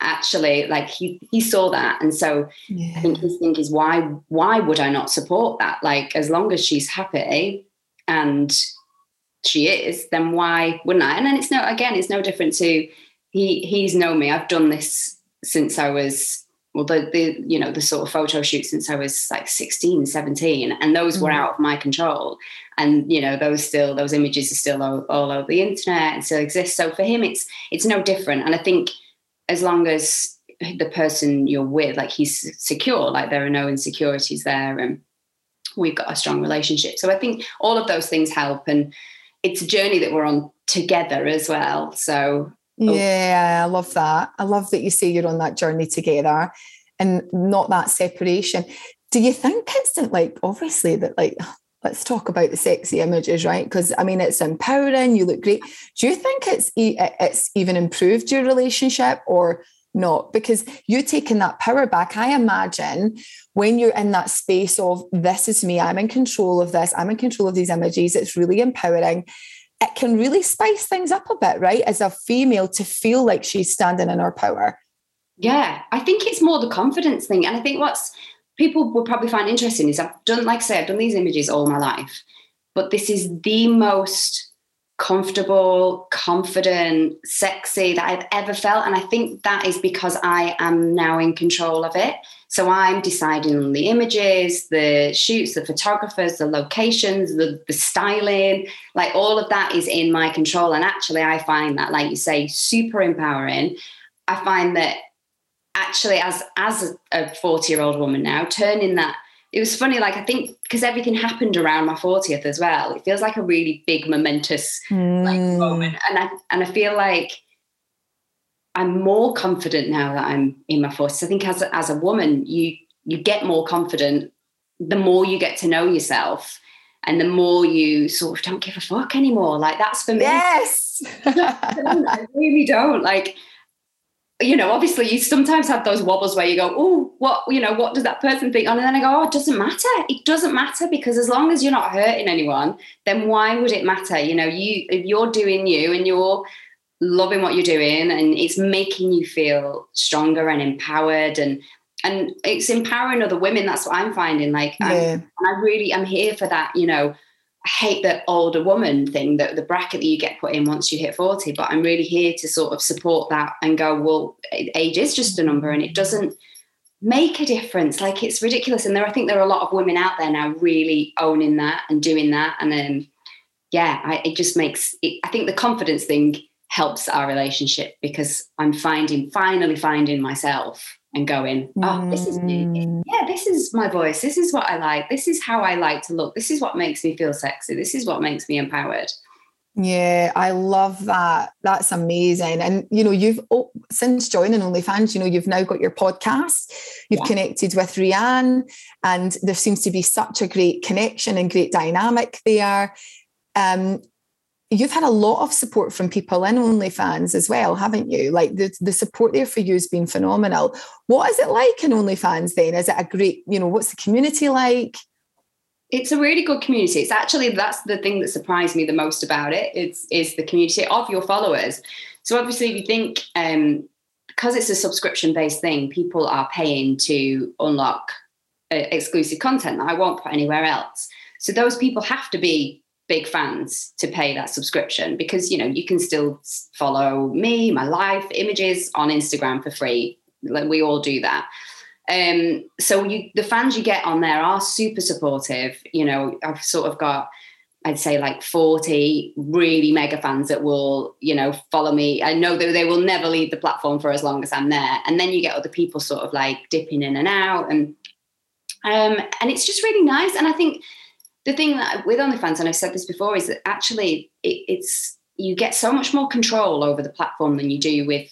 actually 0.00 0.68
like 0.68 0.88
he 0.88 1.18
he 1.32 1.40
saw 1.40 1.70
that. 1.70 2.00
And 2.00 2.14
so 2.14 2.48
yeah. 2.68 2.94
i 2.96 3.00
think 3.00 3.18
his 3.18 3.36
thing 3.38 3.56
is 3.56 3.72
why 3.72 4.02
why 4.28 4.60
would 4.60 4.78
i 4.78 4.90
not 4.90 5.10
support 5.10 5.58
that? 5.58 5.82
Like 5.82 6.14
as 6.14 6.30
long 6.30 6.52
as 6.52 6.64
she's 6.64 6.88
happy 6.88 7.66
and 8.06 8.56
she 9.44 9.66
is 9.68 10.08
then 10.10 10.30
why 10.30 10.80
wouldn't 10.84 11.04
i? 11.04 11.16
And 11.16 11.26
then 11.26 11.34
it's 11.34 11.50
no 11.50 11.66
again 11.66 11.96
it's 11.96 12.10
no 12.10 12.22
different 12.22 12.54
to 12.58 12.88
he 13.30 13.66
he's 13.66 13.96
known 13.96 14.20
me. 14.20 14.30
I've 14.30 14.46
done 14.46 14.68
this 14.68 15.18
since 15.42 15.80
i 15.80 15.90
was 15.90 16.43
well 16.74 16.84
the, 16.84 17.08
the 17.12 17.42
you 17.46 17.58
know 17.58 17.72
the 17.72 17.80
sort 17.80 18.06
of 18.06 18.12
photo 18.12 18.42
shoot 18.42 18.66
since 18.66 18.90
i 18.90 18.96
was 18.96 19.28
like 19.30 19.48
16 19.48 20.06
17 20.06 20.72
and 20.72 20.94
those 20.94 21.14
mm-hmm. 21.14 21.24
were 21.24 21.30
out 21.30 21.54
of 21.54 21.60
my 21.60 21.76
control 21.76 22.38
and 22.76 23.10
you 23.10 23.20
know 23.20 23.36
those 23.36 23.66
still 23.66 23.94
those 23.94 24.12
images 24.12 24.50
are 24.50 24.56
still 24.56 24.82
all, 24.82 25.06
all 25.08 25.30
over 25.30 25.46
the 25.46 25.62
internet 25.62 26.14
and 26.14 26.24
still 26.24 26.40
exist 26.40 26.76
so 26.76 26.90
for 26.90 27.02
him 27.02 27.22
it's 27.22 27.46
it's 27.70 27.86
no 27.86 28.02
different 28.02 28.42
and 28.42 28.54
i 28.54 28.58
think 28.58 28.90
as 29.48 29.62
long 29.62 29.86
as 29.86 30.34
the 30.60 30.90
person 30.94 31.46
you're 31.46 31.62
with, 31.62 31.96
like 31.96 32.10
he's 32.10 32.56
secure, 32.62 33.10
like 33.10 33.30
there 33.30 33.44
are 33.44 33.50
no 33.50 33.68
insecurities 33.68 34.44
there, 34.44 34.78
and 34.78 35.00
we've 35.76 35.96
got 35.96 36.10
a 36.10 36.16
strong 36.16 36.40
relationship. 36.40 36.98
So 36.98 37.10
I 37.10 37.18
think 37.18 37.44
all 37.60 37.76
of 37.76 37.86
those 37.86 38.08
things 38.08 38.32
help, 38.32 38.68
and 38.68 38.94
it's 39.42 39.62
a 39.62 39.66
journey 39.66 39.98
that 40.00 40.12
we're 40.12 40.24
on 40.24 40.50
together 40.66 41.26
as 41.26 41.48
well. 41.48 41.92
So. 41.92 42.52
Oh. 42.88 42.94
yeah, 42.94 43.62
I 43.64 43.68
love 43.68 43.92
that. 43.94 44.30
I 44.38 44.44
love 44.44 44.70
that 44.70 44.82
you 44.82 44.90
say 44.90 45.10
you're 45.10 45.26
on 45.26 45.38
that 45.38 45.56
journey 45.56 45.86
together, 45.86 46.52
and 46.98 47.22
not 47.32 47.70
that 47.70 47.90
separation. 47.90 48.64
Do 49.10 49.20
you 49.20 49.32
think 49.32 49.68
it's 49.70 49.96
like 50.12 50.38
obviously 50.42 50.96
that 50.96 51.16
like 51.16 51.36
let's 51.84 52.02
talk 52.02 52.28
about 52.28 52.50
the 52.50 52.56
sexy 52.56 53.00
images, 53.00 53.44
right? 53.44 53.64
Because 53.64 53.92
I 53.98 54.04
mean, 54.04 54.20
it's 54.20 54.40
empowering. 54.40 55.14
You 55.14 55.26
look 55.26 55.42
great. 55.42 55.62
Do 55.98 56.08
you 56.08 56.16
think 56.16 56.46
it's 56.46 56.72
it's 56.76 57.50
even 57.54 57.76
improved 57.76 58.32
your 58.32 58.42
relationship 58.42 59.20
or 59.26 59.64
not? 59.92 60.32
Because 60.32 60.64
you're 60.88 61.02
taking 61.02 61.38
that 61.38 61.60
power 61.60 61.86
back. 61.86 62.16
I 62.16 62.34
imagine 62.34 63.16
when 63.52 63.78
you're 63.78 63.94
in 63.94 64.10
that 64.12 64.30
space 64.30 64.78
of 64.78 65.04
this 65.12 65.46
is 65.46 65.62
me, 65.62 65.78
I'm 65.78 65.98
in 65.98 66.08
control 66.08 66.60
of 66.60 66.72
this, 66.72 66.92
I'm 66.96 67.10
in 67.10 67.16
control 67.16 67.48
of 67.48 67.54
these 67.54 67.70
images. 67.70 68.16
It's 68.16 68.36
really 68.36 68.60
empowering. 68.60 69.26
It 69.84 69.94
can 69.94 70.16
really 70.16 70.42
spice 70.42 70.86
things 70.86 71.12
up 71.12 71.28
a 71.28 71.36
bit, 71.36 71.60
right? 71.60 71.82
As 71.82 72.00
a 72.00 72.08
female, 72.08 72.66
to 72.68 72.84
feel 72.84 73.24
like 73.24 73.44
she's 73.44 73.72
standing 73.72 74.08
in 74.08 74.18
her 74.18 74.32
power. 74.32 74.78
Yeah, 75.36 75.82
I 75.92 76.00
think 76.00 76.26
it's 76.26 76.40
more 76.40 76.58
the 76.58 76.70
confidence 76.70 77.26
thing. 77.26 77.44
And 77.44 77.54
I 77.54 77.60
think 77.60 77.80
what's 77.80 78.12
people 78.56 78.92
will 78.92 79.04
probably 79.04 79.28
find 79.28 79.48
interesting 79.48 79.88
is 79.88 79.98
I've 79.98 80.24
done, 80.24 80.44
like 80.44 80.60
I 80.60 80.62
say, 80.62 80.80
I've 80.80 80.86
done 80.86 80.98
these 80.98 81.14
images 81.14 81.50
all 81.50 81.66
my 81.66 81.78
life, 81.78 82.22
but 82.74 82.90
this 82.90 83.10
is 83.10 83.28
the 83.42 83.68
most 83.68 84.52
comfortable, 84.96 86.06
confident, 86.10 87.16
sexy 87.24 87.94
that 87.94 88.08
I've 88.08 88.26
ever 88.32 88.54
felt. 88.54 88.86
And 88.86 88.94
I 88.94 89.00
think 89.00 89.42
that 89.42 89.66
is 89.66 89.76
because 89.78 90.16
I 90.22 90.56
am 90.58 90.94
now 90.94 91.18
in 91.18 91.34
control 91.34 91.84
of 91.84 91.96
it. 91.96 92.14
So 92.54 92.70
I'm 92.70 93.00
deciding 93.00 93.56
on 93.56 93.72
the 93.72 93.88
images, 93.88 94.68
the 94.68 95.12
shoots, 95.12 95.54
the 95.54 95.66
photographers, 95.66 96.38
the 96.38 96.46
locations, 96.46 97.34
the, 97.36 97.60
the 97.66 97.72
styling, 97.72 98.68
like 98.94 99.12
all 99.12 99.40
of 99.40 99.48
that 99.48 99.74
is 99.74 99.88
in 99.88 100.12
my 100.12 100.28
control. 100.28 100.72
And 100.72 100.84
actually, 100.84 101.20
I 101.20 101.42
find 101.42 101.76
that, 101.78 101.90
like 101.90 102.10
you 102.10 102.14
say, 102.14 102.46
super 102.46 103.02
empowering. 103.02 103.76
I 104.28 104.36
find 104.44 104.76
that 104.76 104.98
actually 105.74 106.18
as 106.18 106.44
as 106.56 106.94
a 107.10 107.34
40 107.34 107.72
year 107.72 107.82
old 107.82 107.98
woman 107.98 108.22
now 108.22 108.44
turning 108.44 108.94
that 108.94 109.16
it 109.50 109.58
was 109.58 109.74
funny 109.74 109.98
like 109.98 110.16
i 110.16 110.22
think 110.22 110.56
because 110.62 110.84
everything 110.84 111.16
happened 111.16 111.56
around 111.56 111.86
my 111.86 111.94
40th 111.94 112.46
as 112.46 112.60
well 112.60 112.94
it 112.94 113.04
feels 113.04 113.20
like 113.20 113.36
a 113.36 113.42
really 113.42 113.82
big 113.84 114.08
momentous 114.08 114.80
mm. 114.88 115.24
like, 115.24 115.40
moment 115.58 115.96
and 116.08 116.16
i 116.16 116.28
and 116.52 116.62
i 116.62 116.66
feel 116.66 116.96
like 116.96 117.32
i'm 118.74 119.00
more 119.02 119.34
confident 119.34 119.88
now 119.88 120.14
that 120.14 120.24
i'm 120.24 120.56
in 120.68 120.80
my 120.80 120.88
40s 120.88 121.22
i 121.22 121.26
think 121.26 121.46
as 121.46 121.62
a, 121.62 121.74
as 121.74 121.90
a 121.90 121.96
woman 121.96 122.44
you 122.46 122.76
you 123.04 123.18
get 123.18 123.44
more 123.44 123.64
confident 123.66 124.32
the 124.80 124.96
more 124.96 125.24
you 125.24 125.38
get 125.38 125.56
to 125.58 125.68
know 125.68 125.86
yourself 125.86 126.60
and 127.06 127.20
the 127.20 127.28
more 127.28 127.66
you 127.66 128.08
sort 128.08 128.38
of 128.38 128.44
don't 128.44 128.64
give 128.64 128.76
a 128.76 128.80
fuck 128.80 129.14
anymore 129.14 129.58
like 129.58 129.78
that's 129.78 130.02
for 130.02 130.14
me 130.14 130.20
yes 130.20 131.02
i 131.24 132.26
really 132.34 132.64
don't 132.66 133.02
like 133.02 133.36
you 134.40 134.56
know, 134.56 134.72
obviously 134.72 135.08
you 135.08 135.18
sometimes 135.20 135.68
have 135.68 135.84
those 135.84 136.02
wobbles 136.02 136.34
where 136.34 136.46
you 136.46 136.56
go, 136.56 136.74
oh, 136.76 137.12
what, 137.18 137.44
you 137.48 137.60
know, 137.60 137.72
what 137.72 137.94
does 137.94 138.02
that 138.02 138.20
person 138.20 138.52
think? 138.52 138.66
And 138.66 138.78
then 138.80 138.94
I 138.94 139.00
go, 139.00 139.20
oh, 139.20 139.26
it 139.26 139.30
doesn't 139.30 139.56
matter. 139.56 139.88
It 140.08 140.24
doesn't 140.24 140.54
matter 140.54 140.88
because 140.90 141.16
as 141.18 141.28
long 141.28 141.52
as 141.52 141.62
you're 141.62 141.72
not 141.72 141.92
hurting 141.92 142.26
anyone, 142.26 142.76
then 143.06 143.28
why 143.28 143.56
would 143.56 143.70
it 143.70 143.84
matter? 143.84 144.18
You 144.18 144.34
know, 144.34 144.46
you 144.46 144.86
if 144.90 145.04
you're 145.04 145.30
doing 145.30 145.68
you 145.68 145.92
and 145.92 146.04
you're 146.04 146.44
loving 147.00 147.42
what 147.42 147.54
you're 147.54 147.62
doing 147.62 148.10
and 148.10 148.38
it's 148.38 148.58
making 148.58 149.12
you 149.12 149.26
feel 149.26 149.88
stronger 149.92 150.48
and 150.48 150.62
empowered 150.62 151.38
and 151.38 151.60
and 152.02 152.32
it's 152.44 152.68
empowering 152.68 153.22
other 153.22 153.38
women. 153.38 153.64
That's 153.64 153.86
what 153.86 153.96
I'm 153.96 154.12
finding. 154.12 154.52
Like, 154.52 154.76
um, 154.82 154.90
yeah. 154.90 155.14
I'm, 155.14 155.46
I 155.46 155.60
really, 155.62 155.94
I'm 155.94 156.04
here 156.04 156.34
for 156.34 156.46
that. 156.46 156.70
You 156.74 156.86
know, 156.86 157.14
I 157.64 157.68
hate 157.68 158.02
the 158.02 158.22
older 158.28 158.62
woman 158.62 159.06
thing 159.10 159.38
that 159.38 159.56
the 159.56 159.62
bracket 159.62 160.00
that 160.00 160.06
you 160.06 160.18
get 160.18 160.38
put 160.38 160.54
in 160.54 160.66
once 160.66 160.92
you 160.92 160.98
hit 160.98 161.14
40 161.14 161.52
but 161.52 161.70
i'm 161.70 161.82
really 161.82 162.02
here 162.02 162.34
to 162.36 162.48
sort 162.48 162.74
of 162.74 162.82
support 162.82 163.30
that 163.30 163.54
and 163.62 163.78
go 163.78 163.98
well 163.98 164.36
age 164.52 164.98
is 164.98 165.14
just 165.14 165.38
a 165.38 165.42
number 165.42 165.70
and 165.70 165.82
it 165.82 165.94
doesn't 165.94 166.34
make 167.00 167.40
a 167.40 167.46
difference 167.46 168.00
like 168.00 168.22
it's 168.22 168.42
ridiculous 168.42 168.84
and 168.84 168.94
there 168.94 169.06
i 169.06 169.12
think 169.12 169.28
there 169.28 169.38
are 169.38 169.44
a 169.44 169.48
lot 169.48 169.62
of 169.62 169.72
women 169.72 169.96
out 169.96 170.12
there 170.18 170.30
now 170.30 170.48
really 170.60 171.12
owning 171.18 171.56
that 171.56 171.84
and 171.88 172.02
doing 172.02 172.30
that 172.30 172.56
and 172.60 172.70
then 172.70 173.06
yeah 173.72 174.00
I, 174.04 174.22
it 174.24 174.36
just 174.36 174.56
makes 174.56 174.94
it, 175.00 175.20
i 175.24 175.28
think 175.28 175.46
the 175.46 175.52
confidence 175.54 176.04
thing 176.04 176.36
helps 176.74 177.08
our 177.08 177.26
relationship 177.28 177.94
because 178.02 178.50
i'm 178.58 178.72
finding 178.72 179.30
finally 179.30 179.76
finding 179.76 180.20
myself 180.20 180.98
and 181.14 181.28
going, 181.28 181.72
oh, 181.82 182.10
this 182.10 182.26
is 182.26 182.40
me. 182.40 182.64
Mm. 182.64 183.02
Yeah, 183.06 183.26
this 183.26 183.46
is 183.46 183.72
my 183.72 183.88
voice. 183.88 184.20
This 184.20 184.36
is 184.36 184.52
what 184.52 184.68
I 184.68 184.78
like. 184.78 185.08
This 185.08 185.28
is 185.28 185.42
how 185.42 185.60
I 185.60 185.76
like 185.76 186.02
to 186.08 186.12
look. 186.12 186.34
This 186.34 186.50
is 186.50 186.60
what 186.60 186.76
makes 186.76 187.04
me 187.04 187.16
feel 187.16 187.32
sexy. 187.32 187.74
This 187.74 187.94
is 187.94 188.04
what 188.04 188.20
makes 188.20 188.48
me 188.48 188.58
empowered. 188.58 189.10
Yeah, 189.76 190.32
I 190.36 190.50
love 190.50 191.04
that. 191.06 191.52
That's 191.62 191.90
amazing. 191.90 192.60
And 192.60 192.86
you 192.90 193.02
know, 193.02 193.10
you've 193.10 193.40
oh, 193.50 193.70
since 193.90 194.28
joining 194.28 194.60
OnlyFans, 194.60 195.14
you 195.14 195.20
know, 195.20 195.26
you've 195.26 195.48
now 195.48 195.62
got 195.62 195.80
your 195.80 195.90
podcast. 195.90 196.72
You've 197.10 197.20
yeah. 197.20 197.26
connected 197.26 197.74
with 197.74 197.94
Rianne, 197.94 198.70
and 199.02 199.36
there 199.42 199.54
seems 199.54 199.82
to 199.82 199.90
be 199.90 200.02
such 200.02 200.42
a 200.42 200.48
great 200.48 200.82
connection 200.82 201.38
and 201.38 201.50
great 201.50 201.72
dynamic 201.72 202.40
there. 202.44 202.94
Um, 203.56 204.02
you've 204.78 204.92
had 204.92 205.02
a 205.02 205.10
lot 205.10 205.42
of 205.42 205.52
support 205.52 205.92
from 205.92 206.08
people 206.08 206.44
in 206.44 206.56
OnlyFans 206.56 207.34
as 207.34 207.48
well, 207.48 207.74
haven't 207.74 208.10
you? 208.10 208.30
Like 208.30 208.54
the, 208.56 208.74
the 208.80 208.92
support 208.92 209.32
there 209.32 209.46
for 209.46 209.60
you 209.60 209.74
has 209.74 209.86
been 209.86 210.06
phenomenal. 210.06 210.76
What 211.06 211.30
is 211.30 211.38
it 211.38 211.48
like 211.48 211.82
in 211.82 211.90
OnlyFans 211.90 212.54
then? 212.54 212.74
Is 212.74 212.88
it 212.88 212.96
a 212.98 213.04
great, 213.04 213.44
you 213.46 213.58
know, 213.58 213.68
what's 213.68 213.90
the 213.90 213.96
community 213.96 214.48
like? 214.48 214.96
It's 215.90 216.12
a 216.12 216.20
really 216.20 216.42
good 216.42 216.62
community. 216.62 217.00
It's 217.00 217.10
actually 217.10 217.50
that's 217.50 217.82
the 217.82 217.98
thing 217.98 218.20
that 218.20 218.28
surprised 218.28 218.74
me 218.74 218.84
the 218.84 218.92
most 218.92 219.22
about 219.22 219.52
it. 219.52 219.70
It's 219.74 220.06
is 220.10 220.34
the 220.34 220.42
community 220.42 220.86
of 220.86 221.08
your 221.10 221.22
followers. 221.22 221.82
So 222.22 222.38
obviously, 222.38 222.70
if 222.70 222.76
you 222.76 222.86
think 222.86 223.20
um, 223.36 223.88
because 224.28 224.56
it's 224.56 224.70
a 224.70 224.74
subscription 224.74 225.32
based 225.32 225.60
thing, 225.60 225.90
people 225.90 226.26
are 226.26 226.48
paying 226.52 226.96
to 226.96 227.54
unlock 227.60 228.12
uh, 228.72 228.76
exclusive 228.90 229.38
content 229.38 229.78
that 229.78 229.88
I 229.88 229.94
won't 229.94 230.22
put 230.22 230.32
anywhere 230.32 230.64
else. 230.64 231.08
So 231.38 231.52
those 231.52 231.76
people 231.76 232.02
have 232.02 232.30
to 232.30 232.38
be 232.38 232.82
big 233.08 233.26
fans 233.26 233.92
to 233.98 234.08
pay 234.08 234.34
that 234.34 234.50
subscription 234.50 235.16
because 235.16 235.50
you 235.50 235.58
know 235.58 235.66
you 235.66 235.84
can 235.84 235.98
still 235.98 236.40
follow 236.74 237.28
me 237.28 237.70
my 237.70 237.84
life 237.84 238.24
images 238.32 238.90
on 238.94 239.08
instagram 239.08 239.62
for 239.62 239.70
free 239.70 240.18
like 240.42 240.68
we 240.68 240.82
all 240.82 241.00
do 241.00 241.20
that 241.20 241.46
um 242.10 242.64
so 242.80 243.04
you 243.04 243.30
the 243.34 243.42
fans 243.42 243.76
you 243.76 243.82
get 243.82 244.04
on 244.04 244.20
there 244.20 244.40
are 244.42 244.60
super 244.60 245.00
supportive 245.00 245.76
you 245.92 246.04
know 246.04 246.38
i've 246.42 246.62
sort 246.62 246.90
of 246.90 246.98
got 246.98 247.28
I'd 247.86 247.98
say 247.98 248.18
like 248.18 248.42
40 248.42 249.34
really 249.36 249.92
mega 249.92 250.20
fans 250.20 250.48
that 250.48 250.62
will, 250.62 251.16
you 251.20 251.34
know, 251.34 251.52
follow 251.70 251.92
me. 251.92 252.22
I 252.22 252.32
know 252.32 252.56
that 252.56 252.72
they 252.72 252.86
will 252.86 253.00
never 253.00 253.28
leave 253.28 253.50
the 253.50 253.58
platform 253.58 253.98
for 253.98 254.10
as 254.10 254.22
long 254.22 254.42
as 254.42 254.52
I'm 254.52 254.70
there. 254.70 254.98
And 255.06 255.20
then 255.20 255.30
you 255.30 255.42
get 255.42 255.54
other 255.54 255.68
people 255.68 256.00
sort 256.00 256.22
of 256.22 256.32
like 256.32 256.70
dipping 256.70 257.02
in 257.02 257.14
and 257.16 257.28
out 257.28 257.70
and 257.70 257.94
um 258.84 259.18
and 259.40 259.50
it's 259.50 259.66
just 259.66 259.82
really 259.82 260.02
nice. 260.02 260.34
And 260.34 260.46
I 260.46 260.52
think 260.52 260.82
the 261.44 261.52
thing 261.52 261.76
that 261.76 262.06
with 262.06 262.18
OnlyFans, 262.18 262.58
and 262.58 262.68
I've 262.68 262.76
said 262.76 262.94
this 262.94 263.04
before, 263.04 263.36
is 263.36 263.48
that 263.48 263.66
actually 263.66 264.30
it, 264.42 264.64
it's 264.68 265.18
you 265.36 265.54
get 265.54 265.74
so 265.74 265.92
much 265.92 266.14
more 266.14 266.28
control 266.28 266.84
over 266.84 267.02
the 267.02 267.10
platform 267.10 267.56
than 267.56 267.70
you 267.70 267.78
do 267.78 268.06
with 268.06 268.30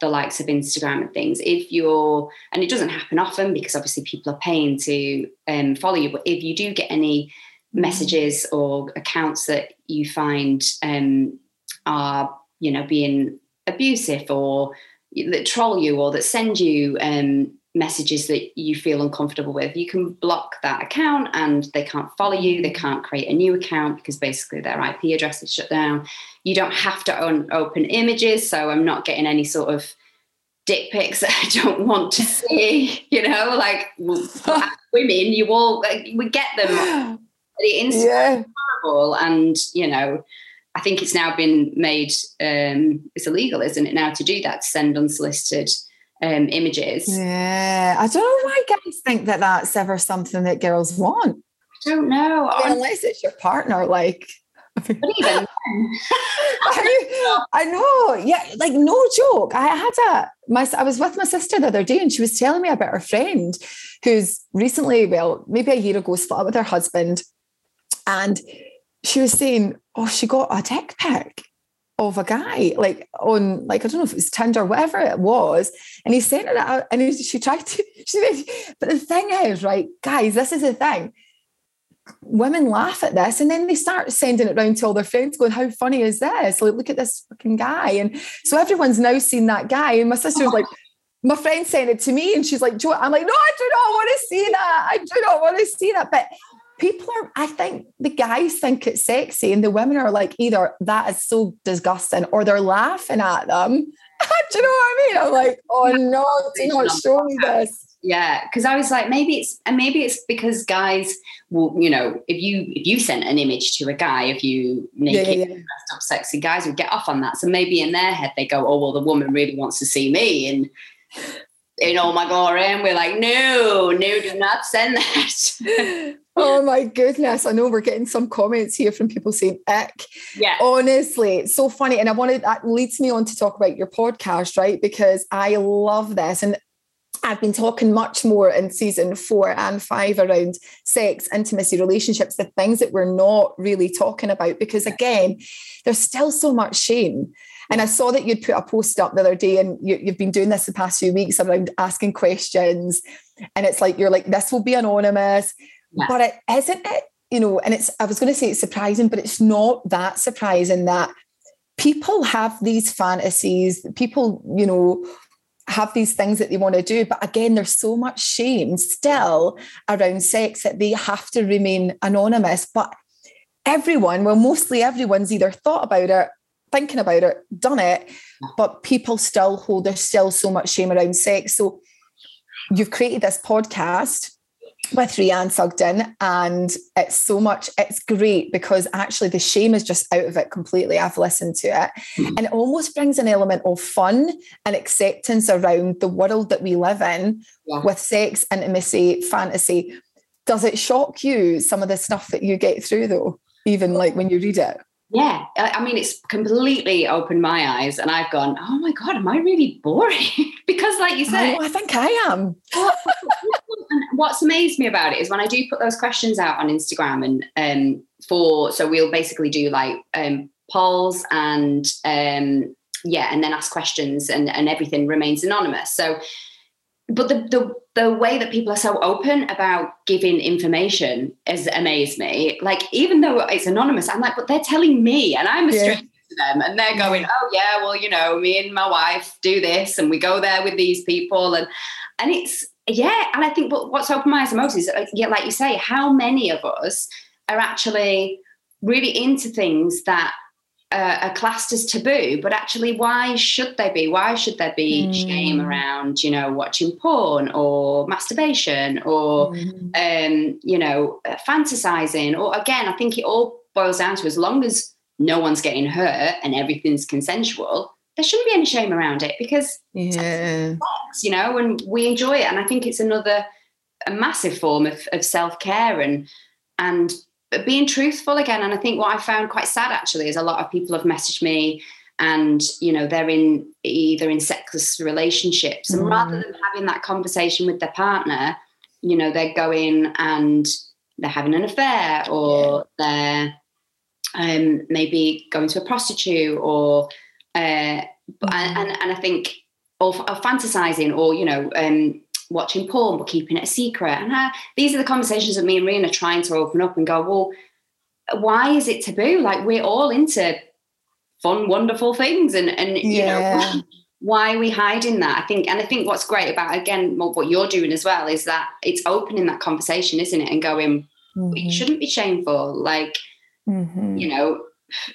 the 0.00 0.08
likes 0.08 0.40
of 0.40 0.46
Instagram 0.46 1.02
and 1.02 1.12
things. 1.12 1.40
If 1.40 1.72
you're, 1.72 2.30
and 2.52 2.62
it 2.62 2.70
doesn't 2.70 2.88
happen 2.88 3.18
often 3.18 3.52
because 3.52 3.74
obviously 3.74 4.04
people 4.04 4.32
are 4.32 4.38
paying 4.38 4.78
to 4.80 5.28
um, 5.46 5.74
follow 5.74 5.96
you, 5.96 6.10
but 6.10 6.22
if 6.24 6.42
you 6.42 6.54
do 6.54 6.72
get 6.72 6.90
any 6.90 7.26
mm-hmm. 7.26 7.80
messages 7.80 8.46
or 8.52 8.92
accounts 8.96 9.46
that 9.46 9.74
you 9.86 10.08
find 10.08 10.62
um, 10.82 11.38
are, 11.84 12.34
you 12.60 12.70
know, 12.70 12.86
being 12.86 13.38
abusive 13.66 14.30
or 14.30 14.74
that 15.12 15.46
troll 15.46 15.82
you 15.82 16.00
or 16.00 16.12
that 16.12 16.24
send 16.24 16.60
you 16.60 16.96
um, 17.00 17.52
messages 17.78 18.26
that 18.26 18.58
you 18.58 18.74
feel 18.74 19.02
uncomfortable 19.02 19.52
with, 19.52 19.76
you 19.76 19.86
can 19.86 20.10
block 20.10 20.56
that 20.62 20.82
account 20.82 21.28
and 21.32 21.64
they 21.72 21.84
can't 21.84 22.10
follow 22.18 22.38
you. 22.38 22.60
They 22.60 22.70
can't 22.70 23.04
create 23.04 23.28
a 23.28 23.32
new 23.32 23.54
account 23.54 23.96
because 23.96 24.16
basically 24.16 24.60
their 24.60 24.82
IP 24.84 25.14
address 25.14 25.42
is 25.42 25.52
shut 25.52 25.70
down. 25.70 26.06
You 26.44 26.54
don't 26.54 26.72
have 26.72 27.04
to 27.04 27.18
own, 27.18 27.50
open 27.52 27.84
images. 27.84 28.48
So 28.48 28.70
I'm 28.70 28.84
not 28.84 29.04
getting 29.04 29.26
any 29.26 29.44
sort 29.44 29.72
of 29.72 29.94
dick 30.66 30.90
pics 30.90 31.20
that 31.22 31.30
I 31.44 31.48
don't 31.62 31.86
want 31.86 32.12
to 32.12 32.22
see. 32.22 33.06
You 33.10 33.28
know, 33.28 33.56
like 33.56 33.86
women, 33.98 34.68
you 34.92 35.46
all, 35.52 35.80
like, 35.80 36.08
we 36.14 36.28
get 36.28 36.48
them. 36.56 37.20
It's 37.58 38.04
yeah. 38.04 38.42
horrible. 38.82 39.14
And, 39.14 39.56
you 39.74 39.86
know, 39.86 40.24
I 40.74 40.80
think 40.80 41.02
it's 41.02 41.14
now 41.14 41.34
been 41.34 41.72
made, 41.76 42.12
um, 42.40 43.10
it's 43.14 43.26
illegal, 43.26 43.62
isn't 43.62 43.86
it, 43.86 43.94
now 43.94 44.12
to 44.12 44.22
do 44.22 44.40
that, 44.42 44.60
to 44.60 44.66
send 44.66 44.96
unsolicited 44.96 45.70
um, 46.22 46.48
images. 46.48 47.06
Yeah, 47.08 47.96
I 47.98 48.06
don't 48.06 48.22
know 48.22 48.48
why 48.48 48.62
guys 48.68 49.00
think 49.04 49.26
that 49.26 49.40
that's 49.40 49.76
ever 49.76 49.98
something 49.98 50.44
that 50.44 50.60
girls 50.60 50.96
want. 50.96 51.42
I 51.86 51.90
don't 51.90 52.08
know. 52.08 52.50
I 52.50 52.68
mean, 52.68 52.76
unless 52.76 53.04
it's 53.04 53.22
your 53.22 53.32
partner, 53.32 53.86
like. 53.86 54.26
I, 54.76 55.46
I 57.52 57.64
know, 57.64 58.14
yeah, 58.24 58.44
like 58.58 58.72
no 58.72 58.96
joke. 59.16 59.52
I 59.52 59.66
had 59.66 59.90
a 60.08 60.30
my 60.48 60.68
I 60.76 60.84
was 60.84 61.00
with 61.00 61.16
my 61.16 61.24
sister 61.24 61.58
the 61.58 61.66
other 61.66 61.82
day, 61.82 61.98
and 61.98 62.12
she 62.12 62.22
was 62.22 62.38
telling 62.38 62.62
me 62.62 62.68
about 62.68 62.92
her 62.92 63.00
friend 63.00 63.58
who's 64.04 64.40
recently, 64.52 65.06
well, 65.06 65.44
maybe 65.48 65.72
a 65.72 65.74
year 65.74 65.98
ago, 65.98 66.14
split 66.14 66.38
up 66.38 66.46
with 66.46 66.54
her 66.54 66.62
husband, 66.62 67.22
and 68.06 68.40
she 69.02 69.20
was 69.20 69.32
saying, 69.32 69.74
"Oh, 69.96 70.06
she 70.06 70.28
got 70.28 70.46
a 70.50 70.62
dick 70.62 70.96
pic," 70.96 71.42
of 71.98 72.16
a 72.16 72.24
guy, 72.24 72.74
like 72.76 73.08
on, 73.18 73.66
like, 73.66 73.84
I 73.84 73.88
don't 73.88 73.98
know 73.98 74.04
if 74.04 74.12
it 74.12 74.16
was 74.16 74.30
Tinder, 74.30 74.64
whatever 74.64 74.98
it 74.98 75.18
was. 75.18 75.72
And 76.04 76.14
he 76.14 76.20
sent 76.20 76.48
it 76.48 76.56
out 76.56 76.84
and 76.92 77.00
he, 77.00 77.12
she 77.12 77.40
tried 77.40 77.66
to, 77.66 77.84
she, 78.06 78.20
made, 78.20 78.44
but 78.80 78.88
the 78.88 78.98
thing 78.98 79.30
is, 79.30 79.64
right, 79.64 79.88
guys, 80.02 80.34
this 80.34 80.52
is 80.52 80.62
the 80.62 80.74
thing. 80.74 81.12
women 82.22 82.68
laugh 82.68 83.02
at 83.02 83.14
this 83.14 83.40
and 83.40 83.50
then 83.50 83.66
they 83.66 83.74
start 83.74 84.12
sending 84.12 84.48
it 84.48 84.56
around 84.56 84.76
to 84.76 84.86
all 84.86 84.94
their 84.94 85.04
friends 85.04 85.36
going 85.36 85.50
how 85.50 85.68
funny 85.70 86.00
is 86.02 86.20
this 86.20 86.62
like 86.62 86.74
look 86.74 86.88
at 86.88 86.96
this 86.96 87.26
fucking 87.28 87.56
guy 87.56 87.90
and 87.90 88.18
so 88.44 88.58
everyone's 88.58 88.98
now 88.98 89.18
seen 89.18 89.46
that 89.46 89.68
guy 89.68 89.92
and 89.92 90.08
my 90.08 90.16
sister 90.16 90.44
was 90.44 90.52
like 90.52 90.64
my 91.22 91.34
friend 91.34 91.66
sent 91.66 91.90
it 91.90 91.98
to 91.98 92.12
me 92.12 92.34
and 92.34 92.46
she's 92.46 92.62
like 92.62 92.76
Joe 92.76 92.92
I'm 92.92 93.12
like 93.12 93.26
no 93.26 93.32
I 93.32 93.50
do 93.58 93.70
not 93.72 93.90
want 93.90 94.10
to 94.10 94.26
see 94.26 94.48
that 94.50 94.88
I 94.90 94.98
do 94.98 95.20
not 95.20 95.40
want 95.42 95.58
to 95.58 95.66
see 95.66 95.92
that 95.92 96.10
but 96.10 96.28
people 96.78 97.06
are 97.20 97.30
I 97.36 97.46
think 97.46 97.86
the 98.00 98.10
guys 98.10 98.58
think 98.58 98.86
it's 98.86 99.04
sexy 99.04 99.52
and 99.52 99.62
the 99.62 99.70
women 99.70 99.96
are 99.96 100.10
like 100.10 100.34
either 100.38 100.74
that 100.80 101.10
is 101.10 101.24
so 101.24 101.54
disgusting 101.64 102.24
or 102.26 102.44
they're 102.44 102.60
laughing 102.60 103.20
at 103.20 103.46
them. 103.46 103.92
Do 104.50 104.58
you 104.58 104.62
know 104.62 104.68
what 104.68 104.86
I 104.86 105.06
mean? 105.06 105.16
I'm 105.18 105.32
like 105.32 105.60
oh 105.70 105.92
no 105.92 106.26
do 106.56 106.68
not 106.68 106.90
show 106.90 107.22
me 107.24 107.36
this. 107.40 107.96
Yeah 108.02 108.44
because 108.44 108.64
i 108.64 108.76
was 108.76 108.92
like 108.92 109.08
maybe 109.08 109.38
it's 109.38 109.60
and 109.66 109.76
maybe 109.76 110.04
it's 110.04 110.24
because 110.26 110.64
guys 110.64 111.12
will 111.50 111.74
you 111.80 111.90
know 111.90 112.22
if 112.28 112.40
you 112.40 112.64
if 112.68 112.86
you 112.86 113.00
sent 113.00 113.24
an 113.24 113.38
image 113.38 113.76
to 113.78 113.88
a 113.88 113.92
guy 113.92 114.24
if 114.24 114.44
you 114.44 114.88
naked 114.94 115.26
yeah, 115.26 115.44
yeah, 115.46 115.54
yeah. 115.54 115.62
up 115.92 116.02
sexy 116.02 116.38
guys 116.38 116.64
would 116.64 116.76
get 116.76 116.92
off 116.92 117.08
on 117.08 117.20
that. 117.20 117.36
So 117.36 117.48
maybe 117.48 117.80
in 117.80 117.92
their 117.92 118.12
head 118.12 118.32
they 118.36 118.46
go 118.46 118.66
oh 118.66 118.78
well 118.78 118.92
the 118.92 119.00
woman 119.00 119.32
really 119.32 119.56
wants 119.56 119.78
to 119.80 119.86
see 119.86 120.12
me. 120.12 120.48
And 120.48 120.70
in 121.80 121.96
all 121.98 122.12
my 122.12 122.26
glory 122.26 122.64
and 122.64 122.82
we're 122.82 122.94
like 122.94 123.18
no 123.18 123.90
no 123.92 124.20
do 124.20 124.34
not 124.36 124.64
send 124.64 124.96
that 124.96 126.16
oh 126.38 126.62
my 126.62 126.84
goodness. 126.84 127.46
I 127.46 127.52
know 127.52 127.68
we're 127.68 127.80
getting 127.80 128.06
some 128.06 128.28
comments 128.28 128.76
here 128.76 128.92
from 128.92 129.08
people 129.08 129.32
saying 129.32 129.58
ick. 129.68 130.06
Yeah. 130.36 130.56
Honestly 130.60 131.38
it's 131.38 131.54
so 131.54 131.68
funny. 131.68 131.98
And 131.98 132.08
i 132.08 132.12
wanted 132.12 132.42
that 132.42 132.66
leads 132.66 133.00
me 133.00 133.10
on 133.10 133.24
to 133.24 133.36
talk 133.36 133.56
about 133.56 133.76
your 133.76 133.88
podcast 133.88 134.56
right? 134.56 134.80
Because 134.80 135.26
i 135.30 135.56
love 135.56 136.16
this. 136.16 136.42
And 136.42 136.56
I've 137.24 137.40
been 137.40 137.52
talking 137.52 137.92
much 137.92 138.24
more 138.24 138.48
in 138.50 138.70
season 138.70 139.16
four 139.16 139.50
and 139.50 139.82
five 139.82 140.18
around 140.18 140.54
sex, 140.84 141.28
intimacy, 141.32 141.78
relationships, 141.78 142.36
the 142.36 142.44
things 142.56 142.78
that 142.78 142.92
we're 142.92 143.12
not 143.12 143.54
really 143.58 143.90
talking 143.90 144.30
about, 144.30 144.58
because 144.58 144.86
again, 144.86 145.38
there's 145.84 145.98
still 145.98 146.30
so 146.30 146.54
much 146.54 146.76
shame. 146.76 147.32
And 147.70 147.82
I 147.82 147.86
saw 147.86 148.10
that 148.12 148.24
you'd 148.24 148.42
put 148.42 148.54
a 148.54 148.62
post 148.62 148.98
up 148.98 149.14
the 149.14 149.20
other 149.20 149.34
day, 149.34 149.58
and 149.58 149.78
you, 149.82 149.98
have 150.06 150.16
been 150.16 150.30
doing 150.30 150.48
this 150.48 150.66
the 150.66 150.72
past 150.72 151.00
few 151.00 151.12
weeks 151.12 151.38
around 151.38 151.70
asking 151.76 152.14
questions. 152.14 153.02
And 153.54 153.66
it's 153.66 153.80
like, 153.80 153.98
you're 153.98 154.10
like, 154.10 154.26
this 154.26 154.50
will 154.50 154.62
be 154.62 154.74
anonymous, 154.74 155.54
but 155.92 156.20
it 156.20 156.34
isn't 156.50 156.82
it, 156.84 157.04
you 157.30 157.40
know, 157.40 157.58
and 157.60 157.74
it's, 157.74 157.90
I 157.98 158.06
was 158.06 158.18
going 158.18 158.32
to 158.32 158.38
say 158.38 158.50
it's 158.50 158.60
surprising, 158.60 159.08
but 159.08 159.18
it's 159.18 159.40
not 159.40 159.88
that 159.88 160.18
surprising 160.18 160.84
that 160.86 161.10
people 161.76 162.22
have 162.24 162.56
these 162.62 162.92
fantasies, 162.92 163.86
people, 163.94 164.42
you 164.56 164.66
know, 164.66 165.04
have 165.68 165.92
these 165.94 166.14
things 166.14 166.38
that 166.38 166.50
they 166.50 166.56
want 166.56 166.74
to 166.74 166.82
do. 166.82 167.04
But 167.04 167.22
again, 167.22 167.54
there's 167.54 167.76
so 167.76 167.96
much 167.96 168.22
shame 168.22 168.76
still 168.76 169.58
around 169.88 170.22
sex 170.22 170.62
that 170.62 170.78
they 170.78 170.90
have 170.92 171.30
to 171.32 171.44
remain 171.44 171.96
anonymous. 172.02 172.66
But 172.72 172.94
everyone, 173.66 174.24
well, 174.24 174.36
mostly 174.36 174.82
everyone's 174.82 175.32
either 175.32 175.50
thought 175.50 175.84
about 175.84 176.10
it, 176.10 176.28
thinking 176.72 176.98
about 176.98 177.22
it, 177.22 177.38
done 177.58 177.78
it, 177.78 178.10
but 178.56 178.82
people 178.82 179.18
still 179.18 179.56
hold, 179.56 179.84
there's 179.84 180.00
still 180.00 180.30
so 180.30 180.50
much 180.50 180.70
shame 180.70 180.90
around 180.90 181.14
sex. 181.14 181.54
So 181.54 181.80
you've 182.70 182.90
created 182.90 183.20
this 183.20 183.40
podcast 183.44 184.32
with 184.92 185.10
Rianne 185.10 185.50
Sugden, 185.50 186.16
and 186.20 186.74
it's 186.96 187.16
so 187.16 187.40
much, 187.40 187.70
it's 187.78 188.00
great 188.00 188.52
because 188.52 188.86
actually 188.92 189.28
the 189.28 189.38
shame 189.38 189.74
is 189.74 189.84
just 189.84 190.12
out 190.12 190.24
of 190.24 190.36
it 190.36 190.50
completely. 190.50 190.98
I've 190.98 191.18
listened 191.18 191.56
to 191.56 191.68
it, 191.68 191.90
mm-hmm. 192.16 192.36
and 192.36 192.46
it 192.46 192.52
almost 192.52 192.94
brings 192.94 193.18
an 193.18 193.28
element 193.28 193.62
of 193.64 193.80
fun 193.80 194.30
and 194.64 194.76
acceptance 194.76 195.48
around 195.50 196.00
the 196.00 196.08
world 196.08 196.50
that 196.50 196.62
we 196.62 196.76
live 196.76 197.02
in 197.02 197.42
yeah. 197.66 197.82
with 197.82 197.98
sex, 197.98 198.46
intimacy, 198.52 199.20
fantasy. 199.22 199.94
Does 200.46 200.64
it 200.64 200.78
shock 200.78 201.22
you 201.22 201.60
some 201.60 201.82
of 201.82 201.88
the 201.88 201.96
stuff 201.96 202.28
that 202.28 202.42
you 202.42 202.56
get 202.56 202.82
through 202.82 203.08
though, 203.08 203.38
even 203.66 203.94
like 203.94 204.16
when 204.16 204.30
you 204.30 204.38
read 204.38 204.58
it? 204.58 204.80
Yeah 205.10 205.46
i 205.56 205.82
mean 205.82 205.96
it's 205.96 206.20
completely 206.28 207.06
opened 207.06 207.40
my 207.40 207.66
eyes 207.66 207.98
and 207.98 208.10
i've 208.10 208.30
gone 208.30 208.56
oh 208.60 208.78
my 208.78 208.92
god 208.92 209.16
am 209.16 209.28
i 209.28 209.38
really 209.38 209.80
boring? 209.82 210.26
Because 210.66 211.00
like 211.00 211.16
you 211.18 211.24
said 211.24 211.54
oh, 211.54 211.64
i 211.64 211.68
think 211.68 211.94
i 211.94 212.08
am. 212.28 212.54
What's 214.14 214.42
amazed 214.42 214.78
me 214.78 214.86
about 214.86 215.14
it 215.14 215.18
is 215.18 215.30
when 215.30 215.40
i 215.40 215.46
do 215.46 215.64
put 215.70 215.80
those 215.80 215.96
questions 215.96 216.38
out 216.38 216.58
on 216.58 216.68
instagram 216.68 217.24
and 217.24 217.46
um 217.56 218.04
for 218.28 218.70
so 218.70 218.86
we'll 218.86 219.10
basically 219.10 219.48
do 219.48 219.70
like 219.70 219.96
um 220.12 220.50
polls 220.70 221.24
and 221.30 221.86
um 222.04 222.74
yeah 223.04 223.28
and 223.32 223.42
then 223.42 223.52
ask 223.52 223.72
questions 223.72 224.28
and 224.28 224.48
and 224.50 224.68
everything 224.68 225.06
remains 225.06 225.44
anonymous. 225.44 225.92
So 225.92 226.18
but 227.08 227.28
the, 227.28 227.46
the 227.50 227.74
the 227.94 228.12
way 228.12 228.38
that 228.38 228.52
people 228.52 228.72
are 228.72 228.76
so 228.76 228.98
open 229.00 229.44
about 229.44 229.92
giving 230.06 230.38
information 230.38 231.32
has 231.46 231.66
amazed 231.68 232.18
me. 232.18 232.58
Like 232.62 232.82
even 232.92 233.22
though 233.22 233.40
it's 233.40 233.66
anonymous, 233.66 234.08
I'm 234.08 234.20
like, 234.20 234.36
but 234.36 234.46
they're 234.46 234.60
telling 234.60 235.02
me, 235.02 235.34
and 235.34 235.48
I'm 235.48 235.68
a 235.68 235.72
yeah. 235.72 235.82
stranger 235.82 236.02
to 236.02 236.36
them, 236.36 236.60
and 236.62 236.78
they're 236.78 236.96
going, 236.96 237.24
oh 237.24 237.48
yeah, 237.52 237.82
well 237.82 237.96
you 237.96 238.10
know, 238.10 238.38
me 238.38 238.58
and 238.58 238.74
my 238.74 238.88
wife 238.88 239.36
do 239.42 239.60
this, 239.60 239.98
and 239.98 240.10
we 240.10 240.18
go 240.18 240.40
there 240.40 240.62
with 240.62 240.76
these 240.76 241.02
people, 241.04 241.54
and 241.54 241.66
and 242.18 242.30
it's 242.30 242.64
yeah, 242.86 243.24
and 243.34 243.44
I 243.44 243.50
think 243.50 243.70
but 243.70 243.90
what's 243.90 244.10
opened 244.10 244.30
my 244.30 244.42
eyes 244.42 244.50
the 244.50 244.56
most 244.56 244.76
is 244.76 244.90
yeah, 245.14 245.28
like 245.28 245.44
you 245.44 245.50
say, 245.50 245.76
how 245.76 246.12
many 246.12 246.50
of 246.50 246.64
us 246.64 247.08
are 247.48 247.58
actually 247.58 248.38
really 248.82 249.10
into 249.10 249.48
things 249.48 250.04
that 250.04 250.34
uh, 250.90 251.18
are 251.20 251.34
classed 251.34 251.72
as 251.72 251.84
taboo, 251.84 252.40
but 252.40 252.52
actually, 252.52 252.96
why 252.96 253.34
should 253.34 253.76
they 253.76 253.90
be? 253.90 254.08
Why 254.08 254.34
should 254.34 254.56
there 254.56 254.72
be 254.74 255.06
mm. 255.06 255.14
shame 255.14 255.60
around, 255.60 256.22
you 256.22 256.30
know, 256.30 256.50
watching 256.50 256.92
porn 256.92 257.50
or 257.50 258.06
masturbation 258.08 259.00
or, 259.04 259.52
mm. 259.52 259.90
um, 259.94 260.58
you 260.62 260.78
know, 260.78 261.20
uh, 261.26 261.36
fantasizing? 261.46 262.38
Or 262.38 262.56
again, 262.56 262.88
I 262.88 262.96
think 262.96 263.18
it 263.18 263.24
all 263.24 263.60
boils 263.74 263.98
down 263.98 264.16
to 264.16 264.26
as 264.26 264.38
long 264.38 264.64
as 264.64 264.94
no 265.18 265.38
one's 265.38 265.60
getting 265.60 265.86
hurt 265.86 266.36
and 266.42 266.54
everything's 266.54 267.04
consensual, 267.04 267.94
there 268.16 268.24
shouldn't 268.24 268.48
be 268.48 268.54
any 268.54 268.64
shame 268.64 268.92
around 268.92 269.22
it 269.22 269.34
because, 269.38 269.78
yeah. 269.92 270.70
Sex, 270.70 271.22
you 271.22 271.30
know, 271.30 271.58
and 271.58 271.82
we 271.86 272.06
enjoy 272.06 272.38
it. 272.38 272.50
And 272.50 272.58
I 272.58 272.66
think 272.66 272.86
it's 272.86 273.00
another 273.00 273.44
a 274.06 274.10
massive 274.10 274.58
form 274.58 274.86
of, 274.86 275.06
of 275.12 275.24
self 275.24 275.58
care 275.58 276.00
and 276.00 276.28
and 276.78 277.12
being 277.64 277.86
truthful 277.86 278.36
again. 278.36 278.62
And 278.62 278.72
I 278.72 278.76
think 278.76 278.98
what 278.98 279.14
I 279.14 279.18
found 279.18 279.50
quite 279.50 279.68
sad 279.68 279.92
actually 279.92 280.28
is 280.28 280.36
a 280.36 280.42
lot 280.42 280.64
of 280.64 280.70
people 280.70 280.96
have 280.96 281.06
messaged 281.06 281.42
me 281.42 281.82
and 282.18 282.62
you 282.80 282.92
know 282.92 283.06
they're 283.06 283.28
in 283.28 283.66
either 283.84 284.28
in 284.28 284.40
sexless 284.40 285.00
relationships 285.00 285.90
and 285.90 286.02
mm. 286.02 286.10
rather 286.10 286.42
than 286.42 286.54
having 286.64 286.86
that 286.86 287.02
conversation 287.02 287.66
with 287.66 287.80
their 287.80 287.92
partner 287.92 288.56
you 289.02 289.16
know 289.16 289.30
they're 289.30 289.54
going 289.54 290.12
and 290.18 290.66
they're 291.18 291.30
having 291.30 291.54
an 291.54 291.64
affair 291.64 292.24
or 292.30 292.86
they're 292.98 293.54
um, 294.34 294.82
maybe 294.88 295.46
going 295.50 295.68
to 295.68 295.80
a 295.80 295.84
prostitute 295.84 296.58
or 296.58 297.08
uh, 297.54 297.58
mm. 297.58 298.04
and, 298.52 298.90
and 299.00 299.12
i 299.12 299.16
think 299.20 299.54
or, 300.00 300.08
or 300.08 300.36
fantasizing 300.36 301.16
or 301.16 301.34
you 301.34 301.44
know 301.44 301.70
um, 301.76 302.20
watching 302.50 302.88
porn 302.88 303.18
but 303.18 303.28
keeping 303.28 303.56
it 303.56 303.64
a 303.64 303.66
secret. 303.66 304.12
And 304.12 304.32
uh, 304.32 304.50
these 304.76 304.94
are 304.94 304.98
the 304.98 305.04
conversations 305.04 305.56
that 305.56 305.64
me 305.64 305.76
and 305.76 305.86
Rianne 305.86 306.06
are 306.06 306.12
trying 306.12 306.42
to 306.42 306.54
open 306.54 306.80
up 306.80 306.96
and 306.96 307.06
go, 307.06 307.20
well, 307.22 307.50
why 308.40 308.70
is 308.70 308.88
it 308.88 309.04
taboo? 309.04 309.40
Like 309.40 309.64
we're 309.66 309.82
all 309.82 310.10
into 310.10 310.56
fun, 311.42 311.68
wonderful 311.68 312.14
things, 312.14 312.54
and 312.54 312.68
and 312.68 312.98
you 312.98 313.22
yeah. 313.22 313.74
know. 313.74 313.82
Why 314.20 314.56
are 314.56 314.58
we 314.58 314.68
hiding 314.68 315.20
that? 315.20 315.44
I 315.44 315.46
think, 315.46 315.68
and 315.68 315.78
I 315.78 315.84
think 315.84 316.04
what's 316.04 316.26
great 316.26 316.50
about 316.52 316.76
again 316.76 317.16
what 317.18 317.48
you're 317.48 317.68
doing 317.68 317.92
as 317.92 318.04
well 318.04 318.26
is 318.26 318.46
that 318.46 318.68
it's 318.82 319.00
opening 319.06 319.46
that 319.46 319.60
conversation, 319.60 320.18
isn't 320.18 320.40
it? 320.40 320.50
And 320.50 320.60
going, 320.60 321.06
mm-hmm. 321.36 321.56
it 321.56 321.70
shouldn't 321.70 322.00
be 322.00 322.08
shameful. 322.08 322.74
Like, 322.74 323.16
mm-hmm. 323.68 324.16
you 324.16 324.26
know, 324.26 324.60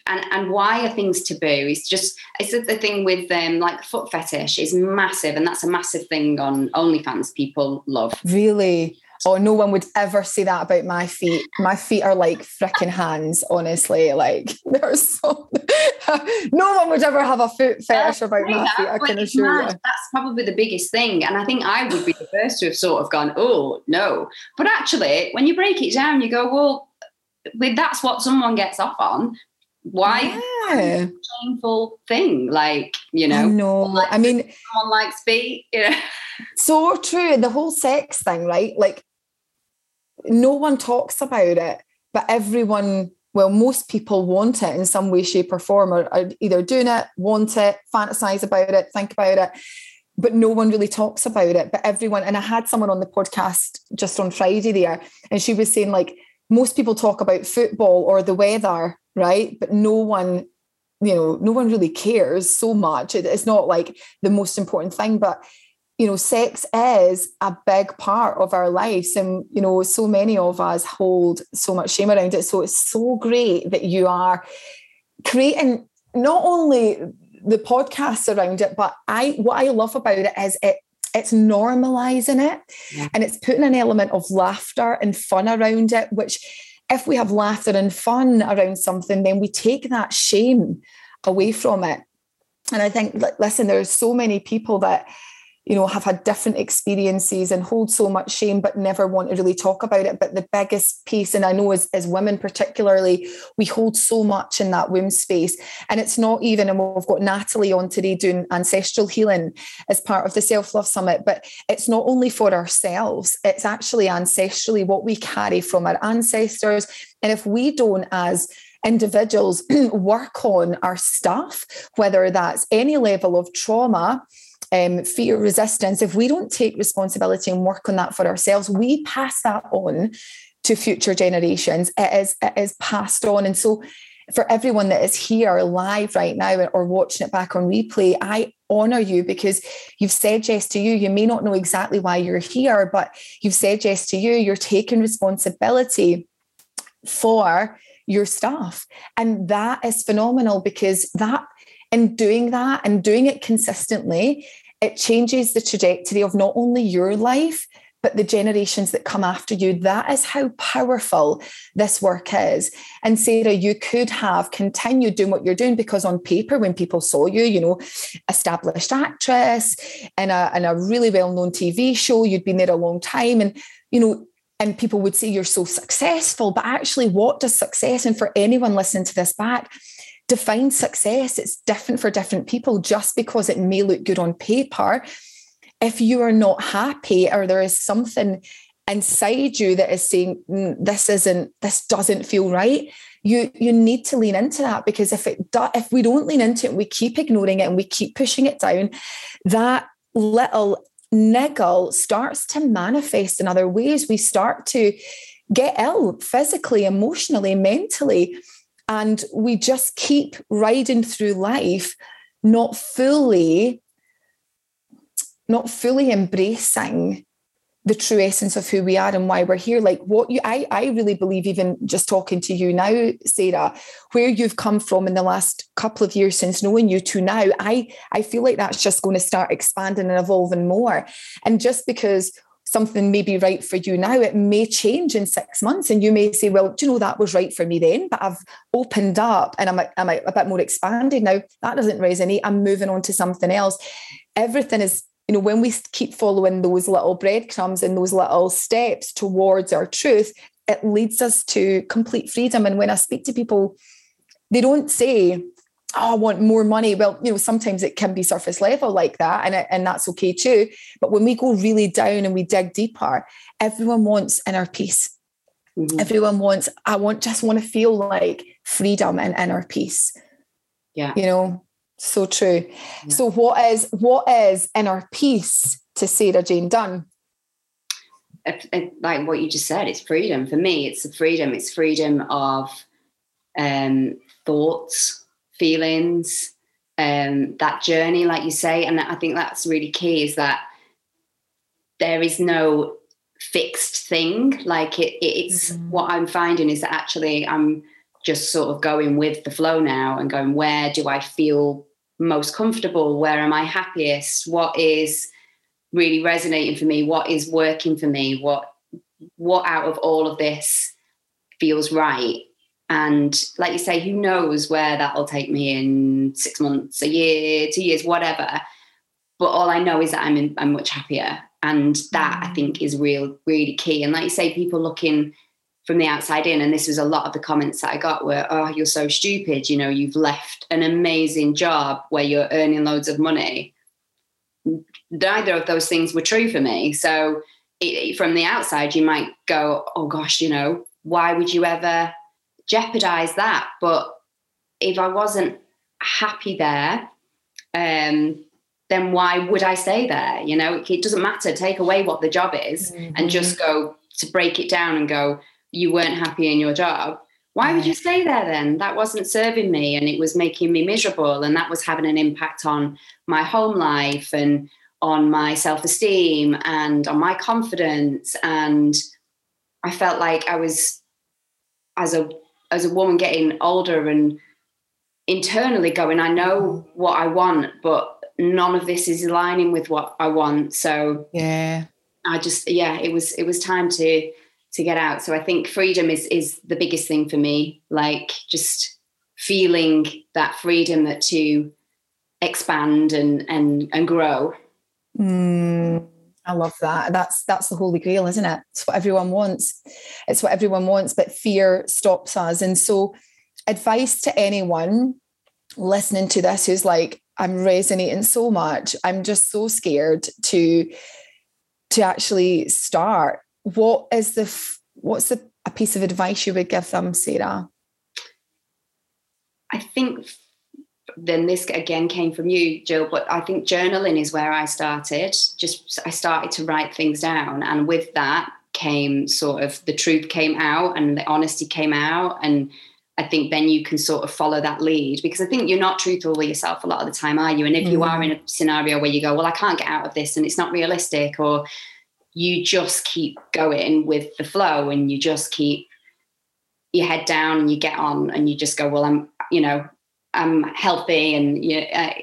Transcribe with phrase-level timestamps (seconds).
[0.08, 1.40] and and why are things taboo?
[1.48, 5.70] It's just it's the thing with um like foot fetish is massive and that's a
[5.70, 8.14] massive thing on onlyfans people love.
[8.26, 8.98] Really?
[9.26, 11.48] Oh no one would ever say that about my feet.
[11.60, 14.14] My feet are like freaking hands honestly.
[14.14, 15.50] Like they're so
[16.52, 19.68] no one would ever have a foot fetish about my feet i can assure you
[19.68, 22.76] that's probably the biggest thing and i think i would be the first to have
[22.76, 24.30] sort of gone oh no.
[24.58, 26.90] But actually when you break it down you go well
[27.76, 29.38] that's what someone gets off on
[29.84, 31.08] why yeah.
[31.42, 32.50] shameful thing?
[32.50, 35.98] Like you know no i mean someone likes feet you know?
[36.56, 38.74] So true the whole sex thing right?
[38.78, 39.04] Like
[40.26, 45.24] no one talks about it but everyone well most people want it in some way
[45.24, 49.38] shape or form or are either doing it want it fantasize about it think about
[49.38, 49.52] it
[50.16, 51.72] but no one really talks about it.
[51.72, 55.54] But everyone and i had someone on the podcast just on friday there and she
[55.54, 56.16] was saying like
[56.54, 59.58] most people talk about football or the weather, right?
[59.60, 60.48] But no one,
[61.02, 63.16] you know, no one really cares so much.
[63.16, 65.44] it's not like the most important thing, but
[65.98, 69.16] you know, sex is a big part of our lives.
[69.16, 72.44] And, you know, so many of us hold so much shame around it.
[72.44, 74.44] So it's so great that you are
[75.24, 77.00] creating not only
[77.46, 80.78] the podcasts around it, but I what I love about it is it
[81.14, 82.60] it's normalizing it
[82.92, 83.08] yeah.
[83.14, 86.40] and it's putting an element of laughter and fun around it, which
[86.92, 90.82] if we have laughter and fun around something, then we take that shame
[91.24, 92.02] away from it.
[92.72, 95.08] And I think, listen, there's so many people that
[95.66, 99.36] you know, have had different experiences and hold so much shame, but never want to
[99.36, 100.20] really talk about it.
[100.20, 104.60] But the biggest piece, and I know as, as women particularly, we hold so much
[104.60, 105.56] in that womb space.
[105.90, 109.54] And it's not even, and we've got Natalie on today doing ancestral healing
[109.90, 114.08] as part of the Self Love Summit, but it's not only for ourselves, it's actually
[114.08, 116.88] ancestrally what we carry from our ancestors.
[117.22, 118.50] And if we don't, as
[118.86, 124.24] individuals, work on our stuff, whether that's any level of trauma,
[124.74, 129.04] um, fear resistance, if we don't take responsibility and work on that for ourselves, we
[129.04, 130.12] pass that on
[130.64, 131.92] to future generations.
[131.98, 133.46] It is, it is passed on.
[133.46, 133.84] And so
[134.34, 138.54] for everyone that is here live right now or watching it back on replay, I
[138.70, 139.64] honor you because
[140.00, 140.96] you've said yes to you.
[140.96, 144.34] You may not know exactly why you're here, but you've said yes to you.
[144.34, 146.28] You're taking responsibility
[147.06, 148.88] for your staff.
[149.18, 151.46] And that is phenomenal because that
[151.92, 154.48] in doing that and doing it consistently
[154.84, 157.68] it changes the trajectory of not only your life,
[158.02, 159.74] but the generations that come after you.
[159.80, 161.42] That is how powerful
[161.74, 162.70] this work is.
[163.02, 167.00] And Sarah, you could have continued doing what you're doing because on paper, when people
[167.00, 167.80] saw you, you know,
[168.28, 169.78] established actress
[170.18, 173.40] in a, in a really well-known TV show, you'd been there a long time.
[173.40, 173.58] And,
[173.90, 174.28] you know,
[174.60, 176.52] and people would say you're so successful.
[176.52, 179.72] But actually, what does success, and for anyone listening to this back,
[180.28, 181.38] define success.
[181.38, 185.04] It's different for different people just because it may look good on paper.
[185.82, 188.42] If you are not happy or there is something
[188.88, 192.92] inside you that is saying mm, this isn't this doesn't feel right
[193.24, 196.42] you you need to lean into that because if it do, if we don't lean
[196.42, 198.90] into it and we keep ignoring it and we keep pushing it down
[199.46, 200.84] that little
[201.14, 204.92] niggle starts to manifest in other ways we start to
[205.54, 208.36] get ill physically emotionally mentally
[208.88, 211.96] and we just keep riding through life,
[212.42, 213.82] not fully,
[215.48, 217.26] not fully embracing
[217.86, 219.82] the true essence of who we are and why we're here.
[219.82, 223.76] Like what you I, I really believe, even just talking to you now, Sarah,
[224.14, 227.46] where you've come from in the last couple of years since knowing you to now,
[227.60, 231.06] I I feel like that's just going to start expanding and evolving more.
[231.46, 232.32] And just because
[232.74, 235.90] something may be right for you now, it may change in six months.
[235.90, 238.10] And you may say, well, do you know that was right for me then?
[238.10, 238.40] But I've
[238.74, 241.42] opened up and I'm, a, I'm a, bit more expanded now.
[241.62, 242.42] That doesn't resonate.
[242.44, 243.78] I'm moving on to something else.
[244.36, 249.14] Everything is, you know, when we keep following those little breadcrumbs and those little steps
[249.14, 250.34] towards our truth,
[250.68, 252.66] it leads us to complete freedom.
[252.66, 253.76] And when I speak to people,
[254.52, 255.44] they don't say,
[255.96, 256.96] oh, I want more money.
[256.96, 260.34] Well, you know, sometimes it can be surface level like that, and, and that's okay
[260.34, 260.70] too.
[261.02, 263.26] But when we go really down and we dig deeper,
[263.60, 265.18] everyone wants inner peace.
[265.78, 266.00] Mm-hmm.
[266.00, 270.16] Everyone wants, I want just want to feel like freedom and inner peace.
[270.94, 271.14] Yeah.
[271.16, 271.66] You know,
[271.98, 272.68] so true.
[272.70, 273.10] Yeah.
[273.10, 277.06] So what is what is inner peace to Sarah Jayne Dunn?
[278.46, 280.46] It, it, like what you just said, it's freedom.
[280.46, 281.54] For me, it's the freedom.
[281.54, 282.70] It's freedom of
[283.58, 285.23] um, thoughts,
[285.58, 286.54] feelings,
[286.98, 288.86] um, that journey, like you say.
[288.86, 290.62] And I think that's really key is that
[292.00, 292.98] there is no
[293.40, 294.62] fixed thing.
[294.66, 295.90] Like it, it's mm-hmm.
[295.90, 297.84] what I'm finding is that actually I'm
[298.24, 301.86] just sort of going with the flow now and going, where do I feel
[302.20, 303.20] most comfortable?
[303.20, 304.48] Where am I happiest?
[304.48, 305.28] What is
[305.92, 307.04] really resonating for me?
[307.04, 308.42] What is working for me?
[308.42, 308.70] What
[309.38, 310.94] what out of all of this
[311.60, 312.42] feels right?
[312.90, 317.70] And like you say, who knows where that'll take me in six months, a year,
[317.74, 318.62] two years, whatever.
[319.40, 322.56] But all I know is that I'm in, I'm much happier, and that I mm.
[322.56, 324.04] think is real, really key.
[324.04, 325.34] And like you say, people looking
[325.86, 328.26] from the outside in, and this was a lot of the comments that I got
[328.26, 329.70] were, "Oh, you're so stupid.
[329.70, 333.74] You know, you've left an amazing job where you're earning loads of money."
[335.10, 336.94] Neither of those things were true for me.
[336.94, 337.42] So
[337.80, 342.14] it, from the outside, you might go, "Oh gosh, you know, why would you ever?"
[342.68, 343.70] Jeopardize that.
[343.82, 344.14] But
[344.80, 345.60] if I wasn't
[346.02, 347.10] happy there,
[347.74, 348.44] um,
[348.90, 350.42] then why would I stay there?
[350.42, 351.54] You know, it, it doesn't matter.
[351.54, 353.16] Take away what the job is mm-hmm.
[353.16, 355.40] and just go to break it down and go,
[355.72, 357.20] you weren't happy in your job,
[357.54, 358.78] why would you stay there then?
[358.78, 361.44] That wasn't serving me and it was making me miserable.
[361.44, 362.98] And that was having an impact on
[363.28, 364.70] my home life and
[365.02, 368.36] on my self esteem and on my confidence.
[368.42, 368.96] And
[369.84, 371.02] I felt like I was,
[371.96, 372.30] as a
[372.74, 374.40] as a woman getting older and
[375.28, 380.16] internally going, I know what I want, but none of this is aligning with what
[380.20, 380.74] I want.
[380.74, 381.86] So yeah,
[382.26, 384.32] I just yeah, it was it was time to
[384.74, 385.22] to get out.
[385.22, 387.82] So I think freedom is is the biggest thing for me.
[387.92, 388.98] Like just
[389.38, 391.72] feeling that freedom that to
[392.42, 394.54] expand and and and grow.
[395.20, 396.08] Mm,
[396.46, 397.14] I love that.
[397.14, 398.60] That's that's the holy grail, isn't it?
[398.72, 399.82] It's what everyone wants.
[400.28, 402.62] It's what everyone wants, but fear stops us.
[402.62, 403.16] And so,
[403.68, 405.16] advice to anyone
[405.78, 408.96] listening to this who's like, I'm resonating so much.
[409.04, 410.92] I'm just so scared to
[411.92, 414.52] to actually start what is the
[414.96, 417.70] what's the a piece of advice you would give them, Sarah?
[419.72, 420.28] I think
[421.18, 425.36] then this again came from you, Jill, but I think journaling is where I started.
[425.58, 430.30] Just I started to write things down, and with that came sort of the truth
[430.30, 432.72] came out and the honesty came out and
[433.20, 436.00] I think then you can sort of follow that lead because I think you're not
[436.00, 437.68] truthful with yourself a lot of the time, are you?
[437.68, 437.92] And if mm.
[437.92, 440.36] you are in a scenario where you go, well, I can't get out of this
[440.36, 441.66] and it's not realistic, or
[442.34, 445.88] you just keep going with the flow and you just keep
[446.92, 449.86] your head down and you get on and you just go well i'm you know
[450.34, 452.14] i'm healthy and you uh,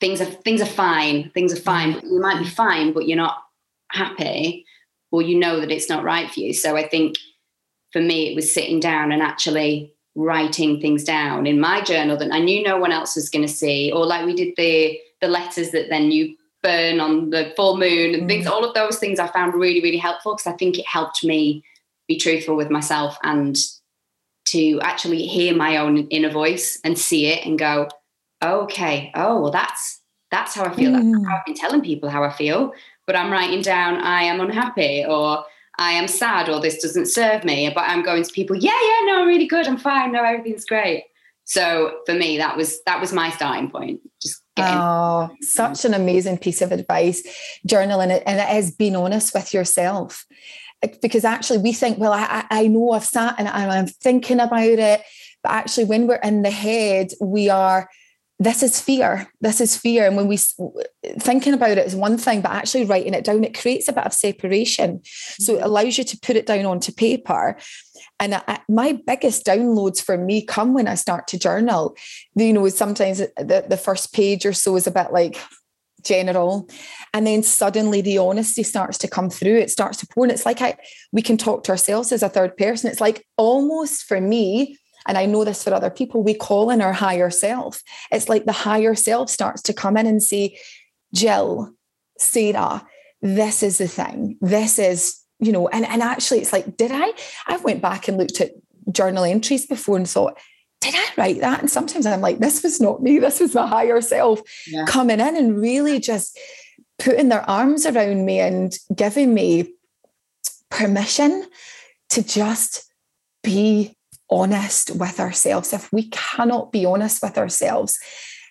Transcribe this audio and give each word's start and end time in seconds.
things 0.00 0.20
are 0.20 0.26
things 0.26 0.60
are 0.60 0.66
fine 0.66 1.30
things 1.30 1.52
are 1.52 1.60
fine 1.60 2.00
you 2.04 2.20
might 2.20 2.38
be 2.38 2.48
fine 2.48 2.92
but 2.92 3.06
you're 3.06 3.16
not 3.16 3.38
happy 3.90 4.64
or 5.12 5.22
you 5.22 5.38
know 5.38 5.60
that 5.60 5.70
it's 5.70 5.88
not 5.88 6.04
right 6.04 6.30
for 6.30 6.40
you 6.40 6.52
so 6.52 6.76
i 6.76 6.86
think 6.86 7.16
for 7.92 8.00
me 8.00 8.30
it 8.30 8.34
was 8.34 8.52
sitting 8.52 8.80
down 8.80 9.12
and 9.12 9.22
actually 9.22 9.92
writing 10.16 10.80
things 10.80 11.04
down 11.04 11.46
in 11.46 11.60
my 11.60 11.80
journal 11.80 12.16
that 12.16 12.32
i 12.32 12.38
knew 12.38 12.62
no 12.62 12.76
one 12.76 12.92
else 12.92 13.16
was 13.16 13.30
going 13.30 13.46
to 13.46 13.52
see 13.52 13.92
or 13.92 14.06
like 14.06 14.24
we 14.26 14.34
did 14.34 14.54
the 14.56 14.98
the 15.20 15.28
letters 15.28 15.70
that 15.70 15.88
then 15.88 16.10
you 16.10 16.36
burn 16.64 16.98
on 16.98 17.30
the 17.30 17.52
full 17.56 17.76
moon 17.76 18.14
and 18.14 18.26
things. 18.26 18.46
Mm. 18.46 18.50
All 18.50 18.64
of 18.64 18.74
those 18.74 18.98
things 18.98 19.20
I 19.20 19.28
found 19.28 19.54
really, 19.54 19.82
really 19.82 19.98
helpful 19.98 20.34
because 20.34 20.52
I 20.52 20.56
think 20.56 20.78
it 20.78 20.86
helped 20.86 21.22
me 21.22 21.62
be 22.08 22.18
truthful 22.18 22.56
with 22.56 22.70
myself 22.70 23.16
and 23.22 23.56
to 24.54 24.80
actually 24.80 25.26
hear 25.26 25.54
my 25.54 25.76
own 25.76 26.06
inner 26.08 26.30
voice 26.30 26.78
and 26.84 26.98
see 26.98 27.26
it 27.26 27.44
and 27.44 27.58
go, 27.58 27.88
okay, 28.42 29.10
oh 29.14 29.40
well, 29.40 29.50
that's 29.50 30.00
that's 30.30 30.54
how 30.54 30.64
I 30.64 30.74
feel. 30.74 30.90
Mm. 30.90 31.12
That's 31.12 31.26
how 31.26 31.36
I've 31.36 31.46
been 31.46 31.54
telling 31.54 31.82
people 31.82 32.08
how 32.08 32.24
I 32.24 32.32
feel, 32.32 32.72
but 33.06 33.16
I'm 33.16 33.30
writing 33.30 33.62
down 33.62 33.96
I 33.96 34.22
am 34.22 34.40
unhappy 34.40 35.04
or 35.04 35.44
I 35.78 35.92
am 35.92 36.08
sad 36.08 36.48
or 36.48 36.60
this 36.60 36.82
doesn't 36.82 37.06
serve 37.06 37.44
me. 37.44 37.70
But 37.74 37.88
I'm 37.88 38.02
going 38.02 38.22
to 38.22 38.32
people, 38.32 38.56
yeah, 38.56 38.70
yeah, 38.70 39.00
no, 39.06 39.22
I'm 39.22 39.28
really 39.28 39.46
good. 39.46 39.66
I'm 39.66 39.78
fine. 39.78 40.12
No, 40.12 40.22
everything's 40.22 40.64
great. 40.64 41.04
So 41.44 41.98
for 42.06 42.14
me, 42.14 42.38
that 42.38 42.56
was 42.56 42.82
that 42.84 43.00
was 43.00 43.12
my 43.12 43.30
starting 43.30 43.70
point. 43.70 44.00
Just 44.20 44.42
oh, 44.58 45.30
such 45.40 45.84
an 45.84 45.92
amazing 45.92 46.38
piece 46.38 46.62
of 46.62 46.72
advice, 46.72 47.22
journaling, 47.68 48.10
it, 48.10 48.22
and 48.26 48.40
it 48.40 48.56
is 48.56 48.70
being 48.70 48.96
honest 48.96 49.34
with 49.34 49.52
yourself. 49.52 50.24
Because 51.02 51.24
actually, 51.24 51.58
we 51.58 51.72
think, 51.72 51.98
well, 51.98 52.12
I, 52.12 52.44
I 52.50 52.66
know 52.68 52.92
I've 52.92 53.04
sat 53.04 53.36
and 53.38 53.48
I'm 53.48 53.86
thinking 53.86 54.40
about 54.40 54.62
it, 54.62 55.02
but 55.42 55.52
actually, 55.52 55.84
when 55.84 56.06
we're 56.06 56.16
in 56.16 56.42
the 56.42 56.50
head, 56.50 57.12
we 57.20 57.48
are 57.50 57.88
this 58.40 58.64
is 58.64 58.80
fear 58.80 59.28
this 59.40 59.60
is 59.60 59.76
fear 59.76 60.08
and 60.08 60.16
when 60.16 60.26
we 60.26 60.36
thinking 61.20 61.54
about 61.54 61.78
it 61.78 61.86
is 61.86 61.94
one 61.94 62.18
thing 62.18 62.40
but 62.40 62.50
actually 62.50 62.84
writing 62.84 63.14
it 63.14 63.24
down 63.24 63.44
it 63.44 63.56
creates 63.56 63.86
a 63.86 63.92
bit 63.92 64.04
of 64.04 64.12
separation 64.12 65.00
so 65.04 65.54
it 65.54 65.58
mm-hmm. 65.58 65.66
allows 65.66 65.96
you 65.96 66.02
to 66.02 66.18
put 66.18 66.34
it 66.34 66.44
down 66.44 66.66
onto 66.66 66.90
paper 66.90 67.56
and 68.20 68.34
I, 68.34 68.60
my 68.68 68.98
biggest 69.06 69.44
downloads 69.44 70.02
for 70.02 70.16
me 70.16 70.44
come 70.44 70.72
when 70.72 70.88
I 70.88 70.94
start 70.94 71.26
to 71.28 71.38
journal. 71.38 71.96
You 72.34 72.52
know, 72.52 72.68
sometimes 72.68 73.18
the, 73.18 73.64
the 73.68 73.76
first 73.76 74.12
page 74.12 74.46
or 74.46 74.52
so 74.52 74.76
is 74.76 74.86
a 74.86 74.92
bit 74.92 75.12
like 75.12 75.40
general 76.04 76.68
and 77.12 77.26
then 77.26 77.42
suddenly 77.42 78.00
the 78.00 78.18
honesty 78.18 78.62
starts 78.62 78.98
to 78.98 79.08
come 79.08 79.30
through. 79.30 79.56
It 79.56 79.70
starts 79.70 79.98
to 79.98 80.06
pour 80.06 80.24
and 80.24 80.32
it's 80.32 80.46
like 80.46 80.60
I, 80.60 80.76
we 81.12 81.22
can 81.22 81.36
talk 81.36 81.64
to 81.64 81.72
ourselves 81.72 82.12
as 82.12 82.22
a 82.22 82.28
third 82.28 82.56
person. 82.56 82.90
It's 82.90 83.00
like 83.00 83.26
almost 83.36 84.04
for 84.04 84.20
me 84.20 84.78
and 85.06 85.18
I 85.18 85.26
know 85.26 85.44
this 85.44 85.62
for 85.62 85.74
other 85.74 85.90
people 85.90 86.22
we 86.22 86.34
call 86.34 86.70
in 86.70 86.80
our 86.80 86.92
higher 86.92 87.30
self. 87.30 87.82
It's 88.10 88.28
like 88.28 88.44
the 88.44 88.52
higher 88.52 88.94
self 88.94 89.30
starts 89.30 89.62
to 89.62 89.72
come 89.72 89.96
in 89.96 90.06
and 90.06 90.22
say 90.22 90.58
Jill 91.14 91.72
Sarah 92.18 92.86
this 93.22 93.62
is 93.62 93.78
the 93.78 93.88
thing. 93.88 94.36
This 94.42 94.78
is 94.78 95.24
you 95.40 95.52
know, 95.52 95.68
and, 95.68 95.84
and 95.84 96.02
actually 96.02 96.38
it's 96.38 96.52
like, 96.52 96.76
did 96.76 96.90
I? 96.92 97.12
I 97.46 97.56
went 97.58 97.82
back 97.82 98.08
and 98.08 98.16
looked 98.16 98.40
at 98.40 98.52
journal 98.90 99.24
entries 99.24 99.66
before 99.66 99.96
and 99.96 100.08
thought, 100.08 100.38
did 100.84 100.94
I 100.94 101.06
write 101.16 101.40
that? 101.40 101.60
And 101.60 101.70
sometimes 101.70 102.06
I'm 102.06 102.20
like, 102.20 102.38
this 102.38 102.62
was 102.62 102.80
not 102.80 103.02
me. 103.02 103.18
This 103.18 103.40
was 103.40 103.54
my 103.54 103.66
higher 103.66 104.00
self 104.00 104.42
yeah. 104.66 104.84
coming 104.84 105.20
in 105.20 105.36
and 105.36 105.58
really 105.58 105.98
just 105.98 106.38
putting 106.98 107.28
their 107.28 107.48
arms 107.48 107.86
around 107.86 108.24
me 108.24 108.40
and 108.40 108.76
giving 108.94 109.32
me 109.32 109.72
permission 110.70 111.46
to 112.10 112.22
just 112.22 112.92
be 113.42 113.96
honest 114.30 114.94
with 114.96 115.18
ourselves. 115.20 115.72
If 115.72 115.92
we 115.92 116.08
cannot 116.10 116.70
be 116.70 116.84
honest 116.84 117.22
with 117.22 117.38
ourselves, 117.38 117.98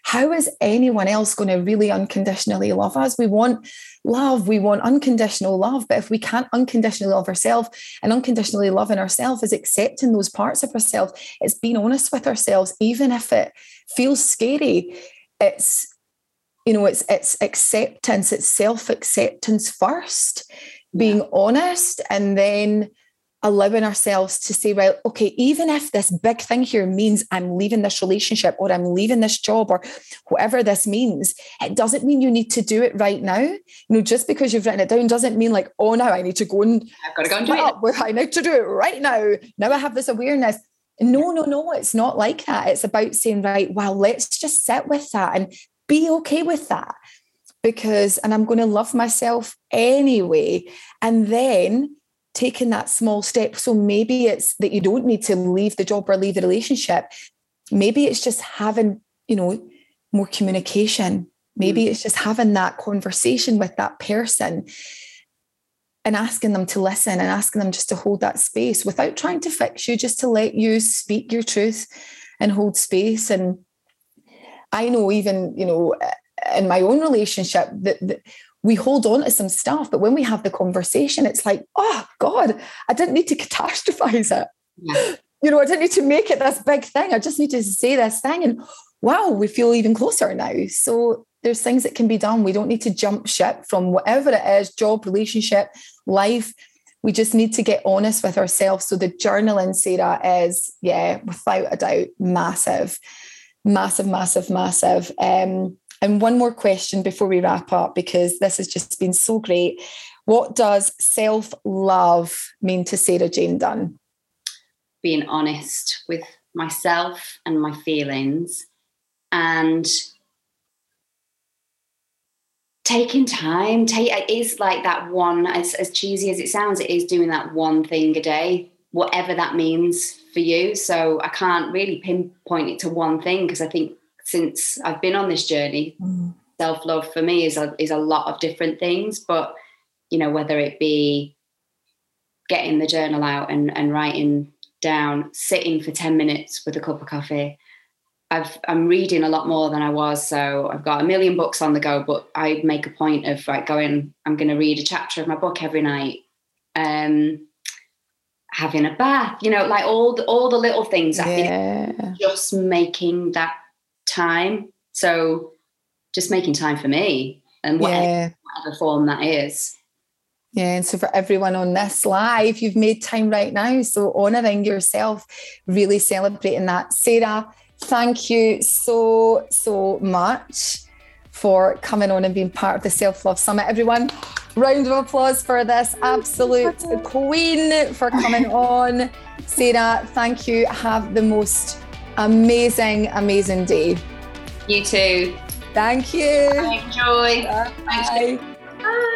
how 0.03 0.31
is 0.31 0.49
anyone 0.61 1.07
else 1.07 1.33
going 1.33 1.49
to 1.49 1.55
really 1.55 1.89
unconditionally 1.89 2.71
love 2.73 2.95
us? 2.95 3.17
We 3.17 3.27
want 3.27 3.67
love, 4.03 4.47
we 4.47 4.59
want 4.59 4.81
unconditional 4.81 5.57
love. 5.57 5.87
But 5.87 5.97
if 5.97 6.09
we 6.09 6.19
can't 6.19 6.47
unconditionally 6.53 7.13
love 7.13 7.27
ourselves 7.27 7.69
and 8.03 8.13
unconditionally 8.13 8.69
loving 8.69 8.99
ourselves 8.99 9.43
is 9.43 9.53
accepting 9.53 10.11
those 10.11 10.29
parts 10.29 10.61
of 10.61 10.71
ourselves, 10.71 11.13
it's 11.41 11.57
being 11.57 11.77
honest 11.77 12.11
with 12.11 12.27
ourselves, 12.27 12.75
even 12.79 13.11
if 13.11 13.33
it 13.33 13.53
feels 13.95 14.23
scary. 14.23 14.95
It's 15.39 15.87
you 16.65 16.73
know, 16.73 16.85
it's 16.85 17.03
it's 17.09 17.35
acceptance, 17.41 18.31
it's 18.31 18.47
self-acceptance 18.47 19.69
first, 19.69 20.49
being 20.95 21.17
yeah. 21.17 21.29
honest 21.33 22.01
and 22.09 22.37
then 22.37 22.89
allowing 23.43 23.83
ourselves 23.83 24.39
to 24.39 24.53
say, 24.53 24.71
well, 24.71 24.95
okay, 25.05 25.27
even 25.37 25.69
if 25.69 25.91
this 25.91 26.09
big 26.09 26.41
thing 26.41 26.63
here 26.63 26.85
means 26.87 27.25
I'm 27.29 27.57
leaving 27.57 27.81
this 27.81 28.01
relationship 28.01 28.55
or 28.57 28.71
I'm 28.71 28.85
leaving 28.93 29.19
this 29.19 29.37
job 29.37 29.69
or 29.69 29.83
whatever 30.29 30.63
this 30.63 30.87
means, 30.87 31.35
it 31.61 31.75
doesn't 31.75 32.05
mean 32.05 32.21
you 32.21 32.31
need 32.31 32.49
to 32.51 32.61
do 32.61 32.81
it 32.81 32.93
right 32.95 33.21
now. 33.21 33.41
You 33.41 33.59
know, 33.89 34.01
just 34.01 34.27
because 34.27 34.53
you've 34.53 34.65
written 34.65 34.79
it 34.79 34.89
down 34.89 35.07
doesn't 35.07 35.37
mean 35.37 35.51
like, 35.51 35.69
oh, 35.77 35.93
now 35.95 36.09
I 36.09 36.21
need 36.21 36.37
to 36.37 36.45
go 36.45 36.61
and 36.61 36.89
I've 37.05 37.15
got 37.15 37.23
to 37.23 37.29
go 37.29 37.37
and 37.37 37.47
do 37.47 37.53
it. 37.53 37.75
Where 37.81 37.93
I 37.95 38.11
need 38.13 38.31
to 38.31 38.41
do 38.41 38.53
it 38.53 38.65
right 38.65 39.01
now. 39.01 39.33
Now 39.57 39.71
I 39.71 39.77
have 39.77 39.93
this 39.93 40.07
awareness. 40.07 40.57
No, 41.01 41.31
no, 41.31 41.43
no, 41.43 41.71
it's 41.73 41.93
not 41.93 42.17
like 42.17 42.45
that. 42.45 42.69
It's 42.69 42.83
about 42.83 43.13
saying, 43.13 43.41
right, 43.41 43.73
well, 43.73 43.95
let's 43.95 44.39
just 44.39 44.63
sit 44.63 44.87
with 44.87 45.11
that 45.11 45.35
and 45.35 45.53
be 45.87 46.09
okay 46.09 46.43
with 46.43 46.69
that. 46.69 46.95
Because, 47.61 48.17
and 48.19 48.33
I'm 48.33 48.45
going 48.45 48.59
to 48.59 48.65
love 48.65 48.93
myself 48.93 49.57
anyway. 49.71 50.65
And 51.01 51.27
then 51.27 51.95
taking 52.33 52.69
that 52.71 52.89
small 52.89 53.21
step. 53.21 53.55
So 53.55 53.73
maybe 53.73 54.25
it's 54.25 54.55
that 54.55 54.71
you 54.71 54.81
don't 54.81 55.05
need 55.05 55.23
to 55.23 55.35
leave 55.35 55.75
the 55.75 55.85
job 55.85 56.09
or 56.09 56.17
leave 56.17 56.35
the 56.35 56.41
relationship. 56.41 57.11
Maybe 57.71 58.05
it's 58.05 58.21
just 58.21 58.41
having, 58.41 59.01
you 59.27 59.35
know, 59.35 59.67
more 60.11 60.27
communication. 60.27 61.27
Maybe 61.55 61.85
mm. 61.85 61.87
it's 61.87 62.03
just 62.03 62.17
having 62.17 62.53
that 62.53 62.77
conversation 62.77 63.57
with 63.57 63.75
that 63.77 63.99
person 63.99 64.65
and 66.05 66.15
asking 66.15 66.53
them 66.53 66.65
to 66.65 66.81
listen 66.81 67.13
and 67.13 67.29
asking 67.29 67.61
them 67.61 67.71
just 67.71 67.89
to 67.89 67.95
hold 67.95 68.21
that 68.21 68.39
space 68.39 68.83
without 68.83 69.15
trying 69.15 69.39
to 69.41 69.49
fix 69.49 69.87
you, 69.87 69.95
just 69.95 70.19
to 70.19 70.27
let 70.27 70.53
you 70.53 70.79
speak 70.79 71.31
your 71.31 71.43
truth 71.43 71.87
and 72.39 72.51
hold 72.51 72.75
space. 72.75 73.29
And 73.29 73.59
I 74.71 74.89
know 74.89 75.11
even, 75.11 75.57
you 75.57 75.65
know, 75.65 75.95
in 76.55 76.67
my 76.67 76.81
own 76.81 76.99
relationship 76.99 77.69
that, 77.71 77.99
that 78.01 78.21
we 78.63 78.75
hold 78.75 79.05
on 79.05 79.23
to 79.23 79.29
some 79.29 79.49
stuff, 79.49 79.91
but 79.91 79.99
when 79.99 80.13
we 80.13 80.23
have 80.23 80.43
the 80.43 80.49
conversation, 80.49 81.25
it's 81.25 81.45
like, 81.45 81.65
oh 81.75 82.07
God, 82.19 82.59
I 82.89 82.93
didn't 82.93 83.13
need 83.13 83.27
to 83.27 83.35
catastrophize 83.35 84.31
it. 84.41 84.47
Yeah. 84.81 85.15
You 85.43 85.51
know, 85.51 85.59
I 85.59 85.65
didn't 85.65 85.81
need 85.81 85.91
to 85.91 86.01
make 86.01 86.31
it 86.31 86.39
this 86.39 86.63
big 86.63 86.85
thing. 86.85 87.13
I 87.13 87.19
just 87.19 87.37
need 87.37 87.49
to 87.51 87.61
say 87.61 87.97
this 87.97 88.21
thing. 88.21 88.43
And 88.45 88.61
wow, 89.01 89.29
we 89.29 89.47
feel 89.47 89.73
even 89.73 89.93
closer 89.93 90.33
now. 90.33 90.53
So 90.69 91.25
there's 91.43 91.61
things 91.61 91.83
that 91.83 91.95
can 91.95 92.07
be 92.07 92.17
done. 92.17 92.43
We 92.43 92.53
don't 92.53 92.69
need 92.69 92.81
to 92.83 92.95
jump 92.95 93.27
ship 93.27 93.65
from 93.67 93.91
whatever 93.91 94.29
it 94.29 94.45
is 94.45 94.73
job, 94.73 95.05
relationship, 95.05 95.67
life. 96.07 96.53
We 97.03 97.11
just 97.11 97.33
need 97.33 97.53
to 97.55 97.63
get 97.63 97.81
honest 97.85 98.23
with 98.23 98.37
ourselves. 98.37 98.85
So 98.85 98.95
the 98.95 99.09
journaling, 99.09 99.75
Sarah, 99.75 100.25
is, 100.25 100.73
yeah, 100.81 101.19
without 101.25 101.73
a 101.73 101.75
doubt, 101.75 102.07
massive, 102.17 102.97
massive, 103.65 104.07
massive, 104.07 104.49
massive. 104.49 105.11
Um, 105.19 105.77
and 106.03 106.19
one 106.19 106.37
more 106.37 106.53
question 106.53 107.01
before 107.01 107.29
we 107.29 107.39
wrap 107.39 107.71
up, 107.71 107.95
because 107.95 108.39
this 108.39 108.57
has 108.57 108.67
just 108.67 108.99
been 108.99 109.13
so 109.13 109.39
great. 109.39 109.81
What 110.25 110.53
does 110.53 110.93
self 110.99 111.53
love 111.63 112.37
mean 112.61 112.83
to 112.85 112.97
Sarah 112.97 113.29
Jayne 113.29 113.57
Dunn? 113.57 113.97
Being 115.01 115.25
honest 115.27 116.03
with 116.09 116.23
myself 116.53 117.39
and 117.45 117.61
my 117.61 117.73
feelings 117.83 118.65
and 119.31 119.87
taking 122.83 123.25
time 123.25 123.85
take 123.85 124.11
it 124.11 124.29
is 124.29 124.59
like 124.59 124.83
that 124.83 125.09
one 125.09 125.47
as, 125.47 125.73
as 125.75 125.89
cheesy 125.89 126.29
as 126.29 126.37
it 126.37 126.49
sounds 126.49 126.79
it 126.79 126.89
is 126.89 127.05
doing 127.05 127.29
that 127.29 127.53
one 127.53 127.83
thing 127.83 128.15
a 128.15 128.21
day 128.21 128.69
whatever 128.91 129.33
that 129.33 129.55
means 129.55 130.11
for 130.33 130.41
you 130.41 130.75
so 130.75 131.19
i 131.23 131.29
can't 131.29 131.73
really 131.73 131.99
pinpoint 131.99 132.69
it 132.69 132.77
to 132.77 132.89
one 132.89 133.19
thing 133.21 133.47
because 133.47 133.61
i 133.61 133.67
think 133.67 133.93
since 134.23 134.79
I've 134.81 135.01
been 135.01 135.15
on 135.15 135.29
this 135.29 135.47
journey, 135.47 135.95
mm. 136.01 136.33
self 136.59 136.85
love 136.85 137.11
for 137.11 137.21
me 137.21 137.45
is 137.45 137.57
a, 137.57 137.75
is 137.79 137.91
a 137.91 137.97
lot 137.97 138.33
of 138.33 138.39
different 138.39 138.79
things. 138.79 139.19
But 139.19 139.55
you 140.09 140.17
know, 140.17 140.29
whether 140.29 140.59
it 140.59 140.79
be 140.79 141.35
getting 142.49 142.79
the 142.79 142.87
journal 142.87 143.23
out 143.23 143.49
and, 143.49 143.75
and 143.75 143.91
writing 143.91 144.51
down, 144.81 145.29
sitting 145.33 145.81
for 145.81 145.91
ten 145.91 146.17
minutes 146.17 146.65
with 146.65 146.75
a 146.77 146.81
cup 146.81 147.01
of 147.01 147.07
coffee. 147.07 147.57
I've, 148.31 148.57
I'm 148.67 148.87
reading 148.87 149.23
a 149.23 149.29
lot 149.29 149.47
more 149.47 149.69
than 149.69 149.83
I 149.83 149.91
was, 149.91 150.27
so 150.27 150.67
I've 150.73 150.83
got 150.83 151.01
a 151.01 151.05
million 151.05 151.37
books 151.37 151.61
on 151.61 151.73
the 151.73 151.79
go. 151.79 152.03
But 152.03 152.27
I 152.33 152.61
make 152.63 152.87
a 152.87 152.89
point 152.89 153.27
of 153.27 153.47
like 153.47 153.67
going. 153.67 154.13
I'm 154.25 154.37
going 154.37 154.47
to 154.47 154.55
read 154.55 154.79
a 154.79 154.83
chapter 154.83 155.21
of 155.21 155.27
my 155.27 155.35
book 155.35 155.61
every 155.61 155.81
night. 155.81 156.19
Um, 156.75 157.47
having 158.53 158.85
a 158.85 158.95
bath, 158.95 159.39
you 159.41 159.49
know, 159.49 159.65
like 159.65 159.83
all 159.83 160.13
the, 160.13 160.23
all 160.25 160.49
the 160.49 160.57
little 160.57 160.83
things. 160.83 161.17
Yeah. 161.17 161.23
I 161.25 161.91
think 161.91 162.19
just 162.19 162.53
making 162.53 163.31
that 163.33 163.55
time. 164.05 164.69
So 164.91 165.51
just 166.13 166.31
making 166.31 166.53
time 166.53 166.77
for 166.77 166.87
me 166.87 167.41
and 167.63 167.79
whatever, 167.79 168.03
yeah. 168.03 168.29
whatever 168.41 168.75
form 168.77 169.05
that 169.07 169.23
is. 169.23 169.75
Yeah, 170.53 170.75
and 170.75 170.85
so 170.85 170.99
for 170.99 171.13
everyone 171.15 171.55
on 171.55 171.73
this 171.73 172.05
live, 172.05 172.59
you've 172.59 172.75
made 172.75 173.01
time 173.01 173.31
right 173.31 173.51
now. 173.51 173.81
So 173.81 174.13
honouring 174.13 174.65
yourself, 174.65 175.25
really 175.65 175.97
celebrating 175.97 176.67
that. 176.67 176.93
Sarah, 176.93 177.51
thank 177.79 178.29
you 178.29 178.61
so, 178.61 179.47
so 179.49 179.97
much 179.99 180.83
for 181.31 181.77
coming 181.77 182.11
on 182.11 182.23
and 182.23 182.35
being 182.35 182.51
part 182.51 182.77
of 182.77 182.83
the 182.83 182.91
Self 182.91 183.25
Love 183.25 183.39
Summit. 183.39 183.65
Everyone, 183.67 184.11
round 184.55 184.85
of 184.85 185.05
applause 185.05 185.43
for 185.43 185.65
this 185.65 185.95
absolute 186.03 186.77
queen 187.03 187.91
for 187.93 188.11
coming 188.11 188.45
on. 188.51 189.09
Sarah, 189.47 190.05
thank 190.13 190.47
you. 190.47 190.67
Have 190.67 191.15
the 191.15 191.23
most 191.23 191.79
amazing, 192.17 193.07
amazing 193.07 193.65
day. 193.65 193.97
You 194.67 194.83
too. 194.83 195.35
Thank 195.73 196.13
you. 196.13 196.49
Enjoy. 196.49 197.43
Bye. 197.43 198.39
Bye. 198.79 199.09